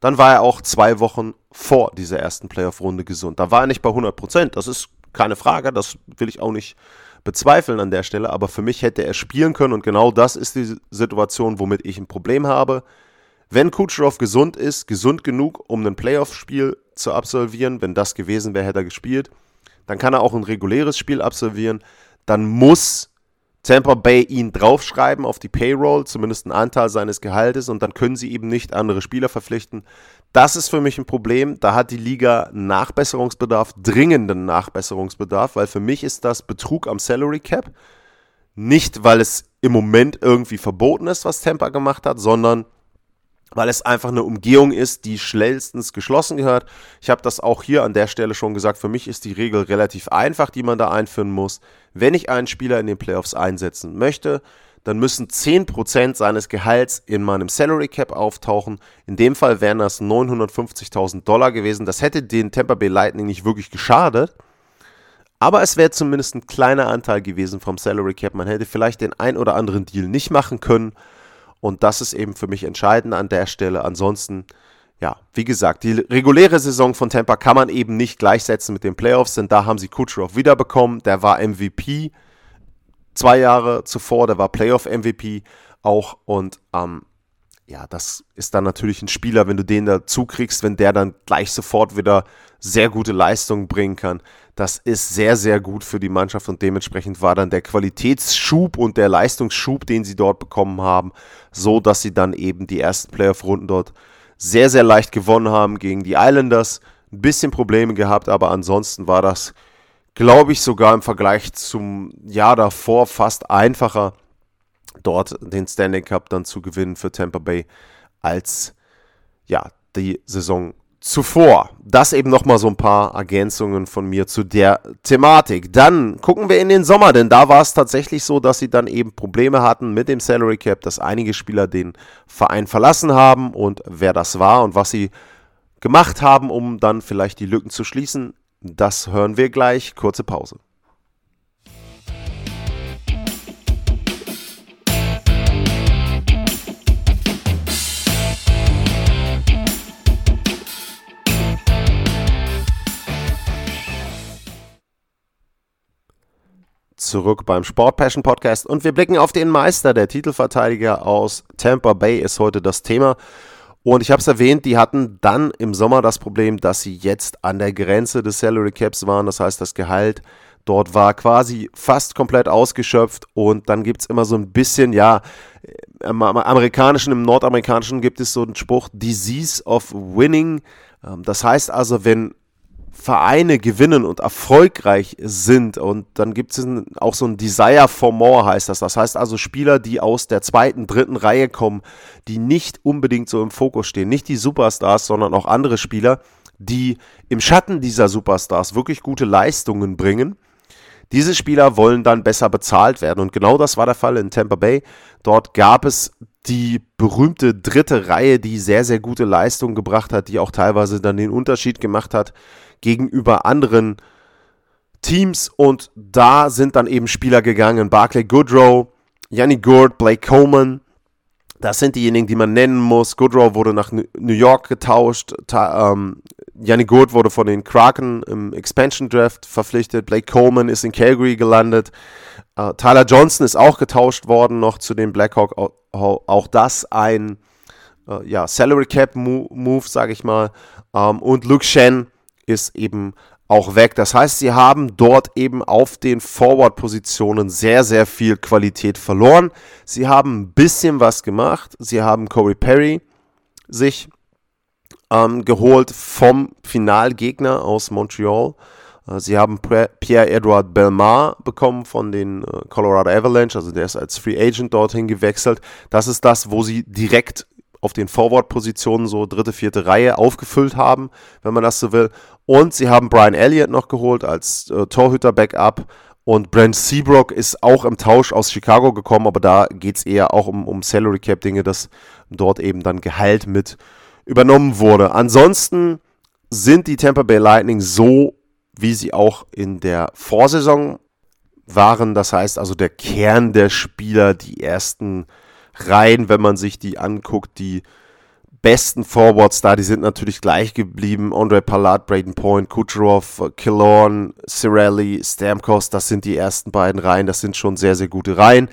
dann 0.00 0.18
war 0.18 0.34
er 0.34 0.42
auch 0.42 0.60
zwei 0.60 1.00
Wochen 1.00 1.34
vor 1.50 1.92
dieser 1.96 2.18
ersten 2.18 2.48
Playoff-Runde 2.48 3.04
gesund. 3.04 3.40
Da 3.40 3.50
war 3.50 3.62
er 3.62 3.66
nicht 3.66 3.82
bei 3.82 3.90
100 3.90 4.14
Prozent, 4.14 4.56
das 4.56 4.66
ist 4.66 4.88
keine 5.12 5.36
Frage, 5.36 5.72
das 5.72 5.98
will 6.16 6.28
ich 6.28 6.40
auch 6.40 6.52
nicht 6.52 6.76
bezweifeln 7.24 7.80
an 7.80 7.90
der 7.90 8.04
Stelle, 8.04 8.30
aber 8.30 8.48
für 8.48 8.62
mich 8.62 8.82
hätte 8.82 9.04
er 9.04 9.14
spielen 9.14 9.52
können 9.52 9.72
und 9.72 9.82
genau 9.82 10.10
das 10.10 10.36
ist 10.36 10.54
die 10.54 10.76
Situation, 10.90 11.58
womit 11.58 11.84
ich 11.84 11.98
ein 11.98 12.06
Problem 12.06 12.46
habe. 12.46 12.84
Wenn 13.50 13.70
Kucherov 13.70 14.18
gesund 14.18 14.56
ist, 14.56 14.86
gesund 14.86 15.24
genug, 15.24 15.64
um 15.68 15.86
ein 15.86 15.96
Playoff-Spiel 15.96 16.76
zu 16.94 17.12
absolvieren, 17.12 17.80
wenn 17.80 17.94
das 17.94 18.14
gewesen 18.14 18.54
wäre, 18.54 18.66
hätte 18.66 18.80
er 18.80 18.84
gespielt, 18.84 19.30
dann 19.86 19.98
kann 19.98 20.12
er 20.12 20.20
auch 20.20 20.34
ein 20.34 20.44
reguläres 20.44 20.98
Spiel 20.98 21.22
absolvieren. 21.22 21.82
dann 22.26 22.46
muss 22.46 23.10
Tampa 23.68 23.92
Bay 23.96 24.22
ihn 24.22 24.50
draufschreiben 24.50 25.26
auf 25.26 25.38
die 25.38 25.50
Payroll, 25.50 26.06
zumindest 26.06 26.46
einen 26.46 26.52
Anteil 26.52 26.88
seines 26.88 27.20
Gehaltes, 27.20 27.68
und 27.68 27.82
dann 27.82 27.92
können 27.92 28.16
sie 28.16 28.32
eben 28.32 28.48
nicht 28.48 28.72
andere 28.72 29.02
Spieler 29.02 29.28
verpflichten. 29.28 29.84
Das 30.32 30.56
ist 30.56 30.70
für 30.70 30.80
mich 30.80 30.96
ein 30.96 31.04
Problem. 31.04 31.60
Da 31.60 31.74
hat 31.74 31.90
die 31.90 31.98
Liga 31.98 32.48
Nachbesserungsbedarf, 32.54 33.74
dringenden 33.76 34.46
Nachbesserungsbedarf, 34.46 35.56
weil 35.56 35.66
für 35.66 35.80
mich 35.80 36.02
ist 36.02 36.24
das 36.24 36.40
Betrug 36.40 36.88
am 36.88 36.98
Salary 36.98 37.40
Cap. 37.40 37.70
Nicht, 38.54 39.04
weil 39.04 39.20
es 39.20 39.44
im 39.60 39.72
Moment 39.72 40.18
irgendwie 40.22 40.56
verboten 40.56 41.06
ist, 41.06 41.26
was 41.26 41.42
Tampa 41.42 41.68
gemacht 41.68 42.06
hat, 42.06 42.18
sondern 42.18 42.64
weil 43.58 43.68
es 43.68 43.82
einfach 43.82 44.10
eine 44.10 44.22
Umgehung 44.22 44.70
ist, 44.70 45.04
die 45.04 45.18
schnellstens 45.18 45.92
geschlossen 45.92 46.36
gehört. 46.36 46.64
Ich 47.00 47.10
habe 47.10 47.22
das 47.22 47.40
auch 47.40 47.64
hier 47.64 47.82
an 47.82 47.92
der 47.92 48.06
Stelle 48.06 48.34
schon 48.34 48.54
gesagt. 48.54 48.78
Für 48.78 48.88
mich 48.88 49.08
ist 49.08 49.24
die 49.24 49.32
Regel 49.32 49.62
relativ 49.62 50.06
einfach, 50.08 50.50
die 50.50 50.62
man 50.62 50.78
da 50.78 50.92
einführen 50.92 51.32
muss. 51.32 51.60
Wenn 51.92 52.14
ich 52.14 52.30
einen 52.30 52.46
Spieler 52.46 52.78
in 52.78 52.86
den 52.86 52.98
Playoffs 52.98 53.34
einsetzen 53.34 53.98
möchte, 53.98 54.42
dann 54.84 55.00
müssen 55.00 55.26
10% 55.26 56.14
seines 56.14 56.48
Gehalts 56.48 57.02
in 57.04 57.24
meinem 57.24 57.48
Salary 57.48 57.88
Cap 57.88 58.12
auftauchen. 58.12 58.78
In 59.06 59.16
dem 59.16 59.34
Fall 59.34 59.60
wären 59.60 59.78
das 59.78 60.00
950.000 60.00 61.24
Dollar 61.24 61.50
gewesen. 61.50 61.84
Das 61.84 62.00
hätte 62.00 62.22
den 62.22 62.52
Tampa 62.52 62.76
Bay 62.76 62.86
Lightning 62.86 63.26
nicht 63.26 63.44
wirklich 63.44 63.72
geschadet. 63.72 64.36
Aber 65.40 65.62
es 65.62 65.76
wäre 65.76 65.90
zumindest 65.90 66.36
ein 66.36 66.46
kleiner 66.46 66.86
Anteil 66.86 67.22
gewesen 67.22 67.58
vom 67.58 67.76
Salary 67.76 68.14
Cap. 68.14 68.34
Man 68.34 68.46
hätte 68.46 68.66
vielleicht 68.66 69.00
den 69.00 69.18
ein 69.18 69.36
oder 69.36 69.56
anderen 69.56 69.84
Deal 69.84 70.06
nicht 70.06 70.30
machen 70.30 70.60
können. 70.60 70.92
Und 71.60 71.82
das 71.82 72.00
ist 72.00 72.12
eben 72.12 72.34
für 72.34 72.46
mich 72.46 72.64
entscheidend 72.64 73.14
an 73.14 73.28
der 73.28 73.46
Stelle. 73.46 73.84
Ansonsten, 73.84 74.44
ja, 75.00 75.16
wie 75.34 75.44
gesagt, 75.44 75.84
die 75.84 75.92
reguläre 75.92 76.58
Saison 76.58 76.94
von 76.94 77.10
Tampa 77.10 77.36
kann 77.36 77.56
man 77.56 77.68
eben 77.68 77.96
nicht 77.96 78.18
gleichsetzen 78.18 78.72
mit 78.72 78.84
den 78.84 78.94
Playoffs, 78.94 79.34
denn 79.34 79.48
da 79.48 79.64
haben 79.64 79.78
sie 79.78 79.88
Kucherov 79.88 80.36
wiederbekommen. 80.36 81.00
Der 81.00 81.22
war 81.22 81.40
MVP 81.40 82.12
zwei 83.18 83.38
Jahre 83.38 83.84
zuvor, 83.84 84.26
der 84.26 84.38
war 84.38 84.48
Playoff-MVP 84.48 85.42
auch. 85.82 86.18
Und 86.24 86.60
ähm, 86.72 87.02
ja, 87.66 87.86
das 87.86 88.24
ist 88.34 88.54
dann 88.54 88.64
natürlich 88.64 89.02
ein 89.02 89.08
Spieler, 89.08 89.46
wenn 89.46 89.56
du 89.56 89.64
den 89.64 89.84
dazu 89.84 90.24
kriegst, 90.24 90.62
wenn 90.62 90.76
der 90.76 90.92
dann 90.92 91.14
gleich 91.26 91.52
sofort 91.52 91.96
wieder 91.96 92.24
sehr 92.60 92.88
gute 92.88 93.12
Leistungen 93.12 93.68
bringen 93.68 93.96
kann. 93.96 94.22
Das 94.58 94.78
ist 94.78 95.10
sehr, 95.10 95.36
sehr 95.36 95.60
gut 95.60 95.84
für 95.84 96.00
die 96.00 96.08
Mannschaft 96.08 96.48
und 96.48 96.60
dementsprechend 96.62 97.22
war 97.22 97.36
dann 97.36 97.48
der 97.48 97.62
Qualitätsschub 97.62 98.76
und 98.76 98.96
der 98.96 99.08
Leistungsschub, 99.08 99.86
den 99.86 100.02
sie 100.02 100.16
dort 100.16 100.40
bekommen 100.40 100.80
haben, 100.80 101.12
so 101.52 101.78
dass 101.78 102.02
sie 102.02 102.12
dann 102.12 102.32
eben 102.32 102.66
die 102.66 102.80
ersten 102.80 103.12
Playoff-Runden 103.12 103.68
dort 103.68 103.92
sehr, 104.36 104.68
sehr 104.68 104.82
leicht 104.82 105.12
gewonnen 105.12 105.50
haben 105.50 105.78
gegen 105.78 106.02
die 106.02 106.14
Islanders. 106.14 106.80
Ein 107.12 107.20
bisschen 107.20 107.52
Probleme 107.52 107.94
gehabt, 107.94 108.28
aber 108.28 108.50
ansonsten 108.50 109.06
war 109.06 109.22
das, 109.22 109.54
glaube 110.14 110.50
ich, 110.50 110.60
sogar 110.60 110.92
im 110.92 111.02
Vergleich 111.02 111.52
zum 111.52 112.10
Jahr 112.26 112.56
davor 112.56 113.06
fast 113.06 113.48
einfacher 113.52 114.14
dort 115.04 115.36
den 115.40 115.68
Stanley 115.68 116.02
Cup 116.02 116.30
dann 116.30 116.44
zu 116.44 116.60
gewinnen 116.60 116.96
für 116.96 117.12
Tampa 117.12 117.38
Bay 117.38 117.64
als 118.22 118.74
ja, 119.46 119.70
die 119.94 120.20
Saison 120.26 120.74
zuvor. 121.08 121.70
Das 121.82 122.12
eben 122.12 122.28
nochmal 122.28 122.58
so 122.58 122.68
ein 122.68 122.76
paar 122.76 123.14
Ergänzungen 123.14 123.86
von 123.86 124.06
mir 124.06 124.26
zu 124.26 124.44
der 124.44 124.80
Thematik. 125.02 125.72
Dann 125.72 126.20
gucken 126.20 126.50
wir 126.50 126.60
in 126.60 126.68
den 126.68 126.84
Sommer, 126.84 127.14
denn 127.14 127.30
da 127.30 127.48
war 127.48 127.62
es 127.62 127.72
tatsächlich 127.72 128.22
so, 128.24 128.40
dass 128.40 128.58
sie 128.58 128.68
dann 128.68 128.86
eben 128.86 129.12
Probleme 129.12 129.62
hatten 129.62 129.94
mit 129.94 130.08
dem 130.08 130.20
Salary 130.20 130.58
Cap, 130.58 130.82
dass 130.82 130.98
einige 130.98 131.32
Spieler 131.32 131.66
den 131.66 131.94
Verein 132.26 132.66
verlassen 132.66 133.12
haben 133.12 133.54
und 133.54 133.80
wer 133.86 134.12
das 134.12 134.38
war 134.38 134.62
und 134.62 134.74
was 134.74 134.90
sie 134.90 135.10
gemacht 135.80 136.20
haben, 136.20 136.50
um 136.50 136.78
dann 136.78 137.00
vielleicht 137.00 137.40
die 137.40 137.46
Lücken 137.46 137.70
zu 137.70 137.84
schließen, 137.84 138.34
das 138.60 139.06
hören 139.08 139.36
wir 139.36 139.48
gleich. 139.48 139.94
Kurze 139.94 140.24
Pause. 140.24 140.56
Zurück 157.08 157.46
beim 157.46 157.64
Sport 157.64 157.96
Passion 157.96 158.22
Podcast 158.22 158.66
und 158.66 158.84
wir 158.84 158.92
blicken 158.92 159.16
auf 159.16 159.32
den 159.32 159.48
Meister. 159.48 159.94
Der 159.94 160.08
Titelverteidiger 160.08 161.06
aus 161.06 161.44
Tampa 161.56 161.94
Bay 161.94 162.18
ist 162.18 162.38
heute 162.38 162.60
das 162.60 162.82
Thema. 162.82 163.16
Und 163.82 164.02
ich 164.02 164.10
habe 164.10 164.20
es 164.20 164.26
erwähnt, 164.26 164.64
die 164.64 164.76
hatten 164.76 165.18
dann 165.22 165.50
im 165.58 165.72
Sommer 165.72 166.02
das 166.02 166.18
Problem, 166.18 166.58
dass 166.58 166.82
sie 166.82 166.94
jetzt 166.94 167.42
an 167.42 167.58
der 167.58 167.72
Grenze 167.72 168.22
des 168.22 168.38
Salary 168.38 168.72
Caps 168.72 169.06
waren. 169.06 169.26
Das 169.26 169.40
heißt, 169.40 169.60
das 169.60 169.74
Gehalt 169.74 170.20
dort 170.66 170.92
war 170.92 171.14
quasi 171.14 171.70
fast 171.74 172.14
komplett 172.14 172.48
ausgeschöpft. 172.48 173.26
Und 173.34 173.68
dann 173.68 173.84
gibt 173.84 174.02
es 174.02 174.06
immer 174.06 174.24
so 174.24 174.34
ein 174.34 174.50
bisschen, 174.50 174.92
ja, 174.92 175.22
im 176.02 176.22
amerikanischen, 176.22 177.12
im 177.12 177.22
nordamerikanischen 177.22 178.00
gibt 178.00 178.20
es 178.20 178.32
so 178.32 178.42
einen 178.42 178.54
Spruch, 178.54 178.88
Disease 178.92 179.64
of 179.64 179.92
Winning. 179.92 180.60
Ähm, 181.04 181.22
das 181.22 181.42
heißt 181.42 181.70
also, 181.70 182.04
wenn 182.04 182.34
Vereine 183.00 183.58
gewinnen 183.58 184.04
und 184.04 184.18
erfolgreich 184.18 185.16
sind 185.20 185.78
und 185.78 186.06
dann 186.14 186.34
gibt 186.34 186.58
es 186.58 186.66
auch 186.96 187.14
so 187.14 187.26
ein 187.26 187.36
Desire 187.36 187.86
for 187.86 188.12
More 188.12 188.44
heißt 188.44 188.68
das. 188.68 188.80
Das 188.80 188.96
heißt 188.96 189.16
also 189.16 189.36
Spieler, 189.36 189.78
die 189.78 190.00
aus 190.00 190.26
der 190.26 190.42
zweiten, 190.42 190.88
dritten 190.88 191.16
Reihe 191.16 191.48
kommen, 191.48 191.82
die 192.26 192.38
nicht 192.38 192.80
unbedingt 192.82 193.28
so 193.28 193.40
im 193.40 193.52
Fokus 193.52 193.86
stehen. 193.86 194.08
Nicht 194.08 194.26
die 194.26 194.36
Superstars, 194.36 195.06
sondern 195.06 195.32
auch 195.32 195.46
andere 195.46 195.78
Spieler, 195.78 196.20
die 196.58 196.98
im 197.28 197.40
Schatten 197.40 197.80
dieser 197.80 198.08
Superstars 198.08 198.74
wirklich 198.74 199.00
gute 199.00 199.24
Leistungen 199.24 199.96
bringen. 199.96 200.36
Diese 201.12 201.36
Spieler 201.36 201.76
wollen 201.76 202.02
dann 202.02 202.24
besser 202.24 202.50
bezahlt 202.50 203.00
werden 203.00 203.20
und 203.20 203.32
genau 203.32 203.56
das 203.56 203.76
war 203.76 203.86
der 203.86 203.94
Fall 203.94 204.16
in 204.16 204.30
Tampa 204.30 204.56
Bay. 204.56 204.82
Dort 205.22 205.54
gab 205.54 205.84
es 205.84 206.10
die 206.48 206.80
berühmte 206.96 207.54
dritte 207.54 208.08
Reihe, 208.08 208.38
die 208.38 208.58
sehr, 208.58 208.84
sehr 208.84 209.00
gute 209.00 209.24
Leistungen 209.24 209.74
gebracht 209.74 210.12
hat, 210.12 210.28
die 210.28 210.38
auch 210.38 210.50
teilweise 210.50 211.00
dann 211.00 211.16
den 211.16 211.30
Unterschied 211.30 211.80
gemacht 211.80 212.14
hat 212.14 212.32
gegenüber 212.80 213.44
anderen 213.44 213.96
Teams 215.02 215.48
und 215.48 215.90
da 215.94 216.50
sind 216.50 216.76
dann 216.76 216.86
eben 216.86 217.06
Spieler 217.06 217.42
gegangen. 217.42 217.90
Barclay 217.90 218.24
Goodrow, 218.24 218.88
Yanni 219.30 219.58
Gord, 219.58 219.98
Blake 219.98 220.26
Coleman. 220.26 220.80
Das 221.60 221.78
sind 221.78 221.96
diejenigen, 221.96 222.26
die 222.26 222.36
man 222.36 222.52
nennen 222.52 222.78
muss. 222.78 223.16
Goodrow 223.16 223.54
wurde 223.54 223.74
nach 223.74 223.90
New 223.92 224.32
York 224.32 224.68
getauscht. 224.68 225.34
Ta 225.46 225.92
ähm, 225.92 226.22
Yanni 226.54 226.84
Gord 226.84 227.12
wurde 227.12 227.30
von 227.30 227.46
den 227.46 227.64
Kraken 227.64 228.22
im 228.24 228.52
Expansion 228.52 229.08
Draft 229.08 229.44
verpflichtet. 229.44 230.06
Blake 230.06 230.30
Coleman 230.30 230.68
ist 230.68 230.84
in 230.84 230.92
Calgary 230.92 231.36
gelandet. 231.36 231.90
Äh, 232.56 232.74
Tyler 232.74 233.04
Johnson 233.04 233.44
ist 233.44 233.56
auch 233.56 233.78
getauscht 233.78 234.28
worden 234.28 234.60
noch 234.60 234.78
zu 234.78 234.94
den 234.94 235.12
Blackhawks. 235.12 235.54
Auch, 235.92 236.46
das 236.46 236.84
ein 236.86 237.38
äh, 238.08 238.26
ja, 238.26 238.46
Salary 238.46 238.86
Cap 238.86 239.14
Move, 239.14 239.88
sage 239.88 240.12
ich 240.12 240.24
mal. 240.24 240.50
Ähm, 240.94 241.20
und 241.20 241.44
Luke 241.44 241.64
Shen 241.64 242.08
ist 242.46 242.74
eben 242.76 243.14
auch 243.48 243.74
weg. 243.74 243.94
Das 243.94 244.14
heißt, 244.14 244.38
sie 244.38 244.52
haben 244.52 244.96
dort 244.96 245.30
eben 245.34 245.62
auf 245.64 245.96
den 245.96 246.20
Forward-Positionen 246.20 247.48
sehr, 247.48 247.82
sehr 247.82 248.04
viel 248.04 248.36
Qualität 248.36 248.98
verloren. 248.98 249.50
Sie 249.84 250.06
haben 250.06 250.40
ein 250.40 250.52
bisschen 250.52 251.00
was 251.00 251.22
gemacht. 251.22 251.74
Sie 251.78 252.02
haben 252.02 252.28
Corey 252.28 252.54
Perry 252.54 253.00
sich 253.68 254.08
ähm, 255.10 255.44
geholt 255.44 255.90
vom 255.90 256.50
Finalgegner 256.62 257.64
aus 257.64 257.90
Montreal. 257.90 258.54
Äh, 259.08 259.20
sie 259.20 259.38
haben 259.38 259.58
Pierre-Edouard 259.58 260.74
Belmar 260.74 261.36
bekommen 261.44 261.84
von 261.84 262.12
den 262.12 262.44
äh, 262.44 262.46
Colorado 262.68 263.10
Avalanche, 263.10 263.58
also 263.58 263.72
der 263.72 263.84
ist 263.84 263.96
als 263.96 264.18
Free 264.18 264.38
Agent 264.38 264.74
dorthin 264.74 265.08
gewechselt. 265.08 265.60
Das 265.90 266.06
ist 266.08 266.24
das, 266.24 266.50
wo 266.50 266.62
sie 266.62 266.84
direkt 266.84 267.46
auf 267.80 267.92
den 267.92 268.08
Forward-Positionen 268.08 269.06
so 269.06 269.26
dritte, 269.26 269.52
vierte 269.52 269.86
Reihe 269.86 270.18
aufgefüllt 270.18 270.76
haben, 270.76 271.10
wenn 271.42 271.54
man 271.54 271.62
das 271.62 271.78
so 271.78 271.92
will. 271.92 272.10
Und 272.44 272.74
sie 272.74 272.88
haben 272.88 273.08
Brian 273.08 273.34
Elliott 273.34 273.70
noch 273.70 273.88
geholt 273.88 274.24
als 274.24 274.70
äh, 274.70 274.86
Torhüter-Backup. 274.86 275.86
Und 276.24 276.50
Brent 276.50 276.76
Seabrook 276.76 277.32
ist 277.32 277.62
auch 277.62 277.86
im 277.86 277.96
Tausch 277.96 278.32
aus 278.32 278.52
Chicago 278.52 278.92
gekommen, 278.92 279.26
aber 279.26 279.40
da 279.40 279.66
geht 279.72 279.96
es 279.96 280.06
eher 280.06 280.34
auch 280.34 280.46
um, 280.46 280.68
um 280.68 280.82
Salary 280.82 281.20
Cap 281.20 281.40
Dinge, 281.40 281.62
dass 281.62 281.88
dort 282.28 282.60
eben 282.60 282.82
dann 282.82 283.00
Gehalt 283.00 283.46
mit 283.46 283.78
übernommen 284.26 284.78
wurde. 284.78 285.12
Ansonsten 285.14 286.00
sind 286.50 286.86
die 286.86 286.96
Tampa 286.96 287.22
Bay 287.22 287.38
Lightning 287.38 287.80
so, 287.80 288.34
wie 288.80 288.94
sie 288.94 289.12
auch 289.12 289.46
in 289.52 289.80
der 289.80 290.10
Vorsaison 290.14 290.98
waren. 291.66 292.14
Das 292.14 292.32
heißt 292.32 292.58
also 292.58 292.74
der 292.74 292.88
Kern 292.88 293.52
der 293.52 293.70
Spieler, 293.70 294.34
die 294.34 294.60
ersten 294.60 295.26
rein, 295.74 296.28
wenn 296.28 296.40
man 296.40 296.56
sich 296.56 296.78
die 296.78 296.98
anguckt, 296.98 297.58
die 297.58 297.82
besten 298.62 299.04
Forwards 299.04 299.60
da, 299.60 299.76
die 299.76 299.82
sind 299.82 300.00
natürlich 300.00 300.40
gleich 300.40 300.74
geblieben. 300.74 301.34
Andre 301.34 301.62
Palat, 301.62 302.06
Braden 302.06 302.34
Point, 302.34 302.68
Kucherov, 302.68 303.52
Killorn, 303.56 304.34
Cirelli, 304.48 305.20
Stamkos, 305.24 305.90
das 305.90 306.08
sind 306.08 306.24
die 306.24 306.36
ersten 306.36 306.70
beiden 306.70 307.00
Reihen. 307.00 307.26
Das 307.26 307.40
sind 307.40 307.56
schon 307.56 307.76
sehr, 307.76 307.94
sehr 307.94 308.08
gute 308.08 308.36
Reihen. 308.36 308.68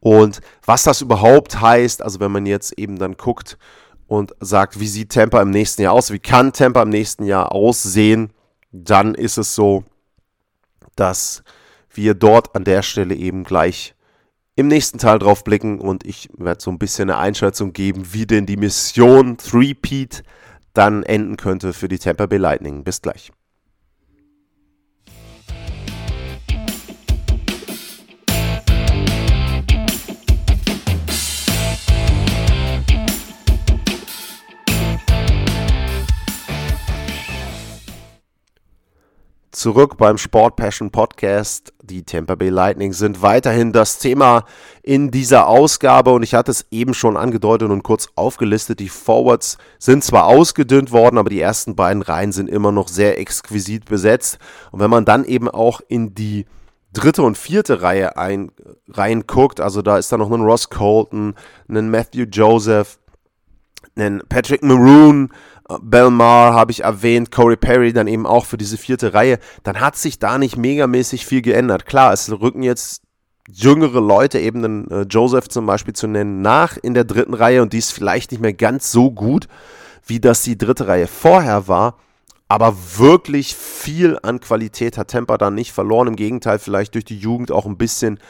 Und 0.00 0.40
was 0.64 0.82
das 0.84 1.00
überhaupt 1.00 1.60
heißt, 1.60 2.02
also 2.02 2.20
wenn 2.20 2.32
man 2.32 2.46
jetzt 2.46 2.78
eben 2.78 2.98
dann 2.98 3.16
guckt 3.16 3.58
und 4.06 4.34
sagt, 4.40 4.78
wie 4.78 4.86
sieht 4.86 5.12
Tampa 5.12 5.40
im 5.42 5.50
nächsten 5.50 5.82
Jahr 5.82 5.94
aus, 5.94 6.12
wie 6.12 6.18
kann 6.18 6.52
Tampa 6.52 6.82
im 6.82 6.90
nächsten 6.90 7.24
Jahr 7.24 7.52
aussehen, 7.52 8.30
dann 8.84 9.14
ist 9.14 9.38
es 9.38 9.54
so, 9.54 9.84
dass 10.96 11.42
wir 11.90 12.14
dort 12.14 12.54
an 12.54 12.64
der 12.64 12.82
Stelle 12.82 13.14
eben 13.14 13.44
gleich 13.44 13.94
im 14.54 14.68
nächsten 14.68 14.98
Teil 14.98 15.18
drauf 15.18 15.44
blicken 15.44 15.80
und 15.80 16.04
ich 16.06 16.30
werde 16.36 16.62
so 16.62 16.70
ein 16.70 16.78
bisschen 16.78 17.10
eine 17.10 17.18
Einschätzung 17.18 17.72
geben, 17.72 18.12
wie 18.12 18.26
denn 18.26 18.46
die 18.46 18.56
Mission 18.56 19.36
3-Peat 19.36 20.22
dann 20.72 21.02
enden 21.02 21.36
könnte 21.36 21.72
für 21.72 21.88
die 21.88 21.98
Tampa 21.98 22.26
Bay 22.26 22.38
Lightning. 22.38 22.84
Bis 22.84 23.02
gleich. 23.02 23.32
Zurück 39.66 39.96
beim 39.96 40.16
Sport 40.16 40.54
Passion 40.54 40.92
Podcast. 40.92 41.72
Die 41.82 42.04
Tampa 42.04 42.36
Bay 42.36 42.50
Lightning 42.50 42.92
sind 42.92 43.20
weiterhin 43.20 43.72
das 43.72 43.98
Thema 43.98 44.44
in 44.84 45.10
dieser 45.10 45.48
Ausgabe 45.48 46.12
und 46.12 46.22
ich 46.22 46.34
hatte 46.34 46.52
es 46.52 46.66
eben 46.70 46.94
schon 46.94 47.16
angedeutet 47.16 47.68
und 47.68 47.82
kurz 47.82 48.08
aufgelistet. 48.14 48.78
Die 48.78 48.88
Forwards 48.88 49.58
sind 49.80 50.04
zwar 50.04 50.26
ausgedünnt 50.26 50.92
worden, 50.92 51.18
aber 51.18 51.30
die 51.30 51.40
ersten 51.40 51.74
beiden 51.74 52.02
Reihen 52.02 52.30
sind 52.30 52.48
immer 52.48 52.70
noch 52.70 52.86
sehr 52.86 53.18
exquisit 53.18 53.86
besetzt. 53.86 54.38
Und 54.70 54.78
wenn 54.78 54.88
man 54.88 55.04
dann 55.04 55.24
eben 55.24 55.48
auch 55.48 55.80
in 55.88 56.14
die 56.14 56.46
dritte 56.92 57.24
und 57.24 57.36
vierte 57.36 57.82
Reihe 57.82 58.16
ein, 58.16 58.52
reinguckt, 58.88 59.60
also 59.60 59.82
da 59.82 59.98
ist 59.98 60.12
da 60.12 60.16
noch 60.16 60.30
ein 60.30 60.42
Ross 60.42 60.70
Colton, 60.70 61.34
ein 61.68 61.90
Matthew 61.90 62.26
Joseph, 62.30 63.00
ein 63.96 64.22
Patrick 64.28 64.62
Maroon, 64.62 65.30
Belmar 65.80 66.54
habe 66.54 66.70
ich 66.70 66.84
erwähnt, 66.84 67.32
Corey 67.32 67.56
Perry 67.56 67.92
dann 67.92 68.06
eben 68.06 68.26
auch 68.26 68.44
für 68.44 68.56
diese 68.56 68.76
vierte 68.76 69.14
Reihe, 69.14 69.38
dann 69.64 69.80
hat 69.80 69.96
sich 69.96 70.18
da 70.18 70.38
nicht 70.38 70.56
megamäßig 70.56 71.26
viel 71.26 71.42
geändert. 71.42 71.86
Klar, 71.86 72.12
es 72.12 72.30
rücken 72.30 72.62
jetzt 72.62 73.02
jüngere 73.48 74.00
Leute, 74.00 74.38
eben 74.38 74.62
den 74.62 74.90
äh, 74.90 75.02
Joseph 75.02 75.48
zum 75.48 75.66
Beispiel 75.66 75.94
zu 75.94 76.06
nennen, 76.06 76.42
nach 76.42 76.76
in 76.76 76.94
der 76.94 77.04
dritten 77.04 77.34
Reihe 77.34 77.62
und 77.62 77.72
die 77.72 77.78
ist 77.78 77.92
vielleicht 77.92 78.30
nicht 78.30 78.40
mehr 78.40 78.52
ganz 78.52 78.92
so 78.92 79.10
gut, 79.10 79.48
wie 80.06 80.20
das 80.20 80.42
die 80.42 80.58
dritte 80.58 80.86
Reihe 80.86 81.06
vorher 81.06 81.68
war. 81.68 81.96
Aber 82.48 82.76
wirklich 82.96 83.56
viel 83.56 84.18
an 84.22 84.38
Qualität 84.38 84.98
hat 84.98 85.08
Temper 85.08 85.36
dann 85.36 85.56
nicht 85.56 85.72
verloren. 85.72 86.06
Im 86.06 86.16
Gegenteil, 86.16 86.60
vielleicht 86.60 86.94
durch 86.94 87.04
die 87.04 87.18
Jugend 87.18 87.50
auch 87.50 87.66
ein 87.66 87.76
bisschen 87.76 88.20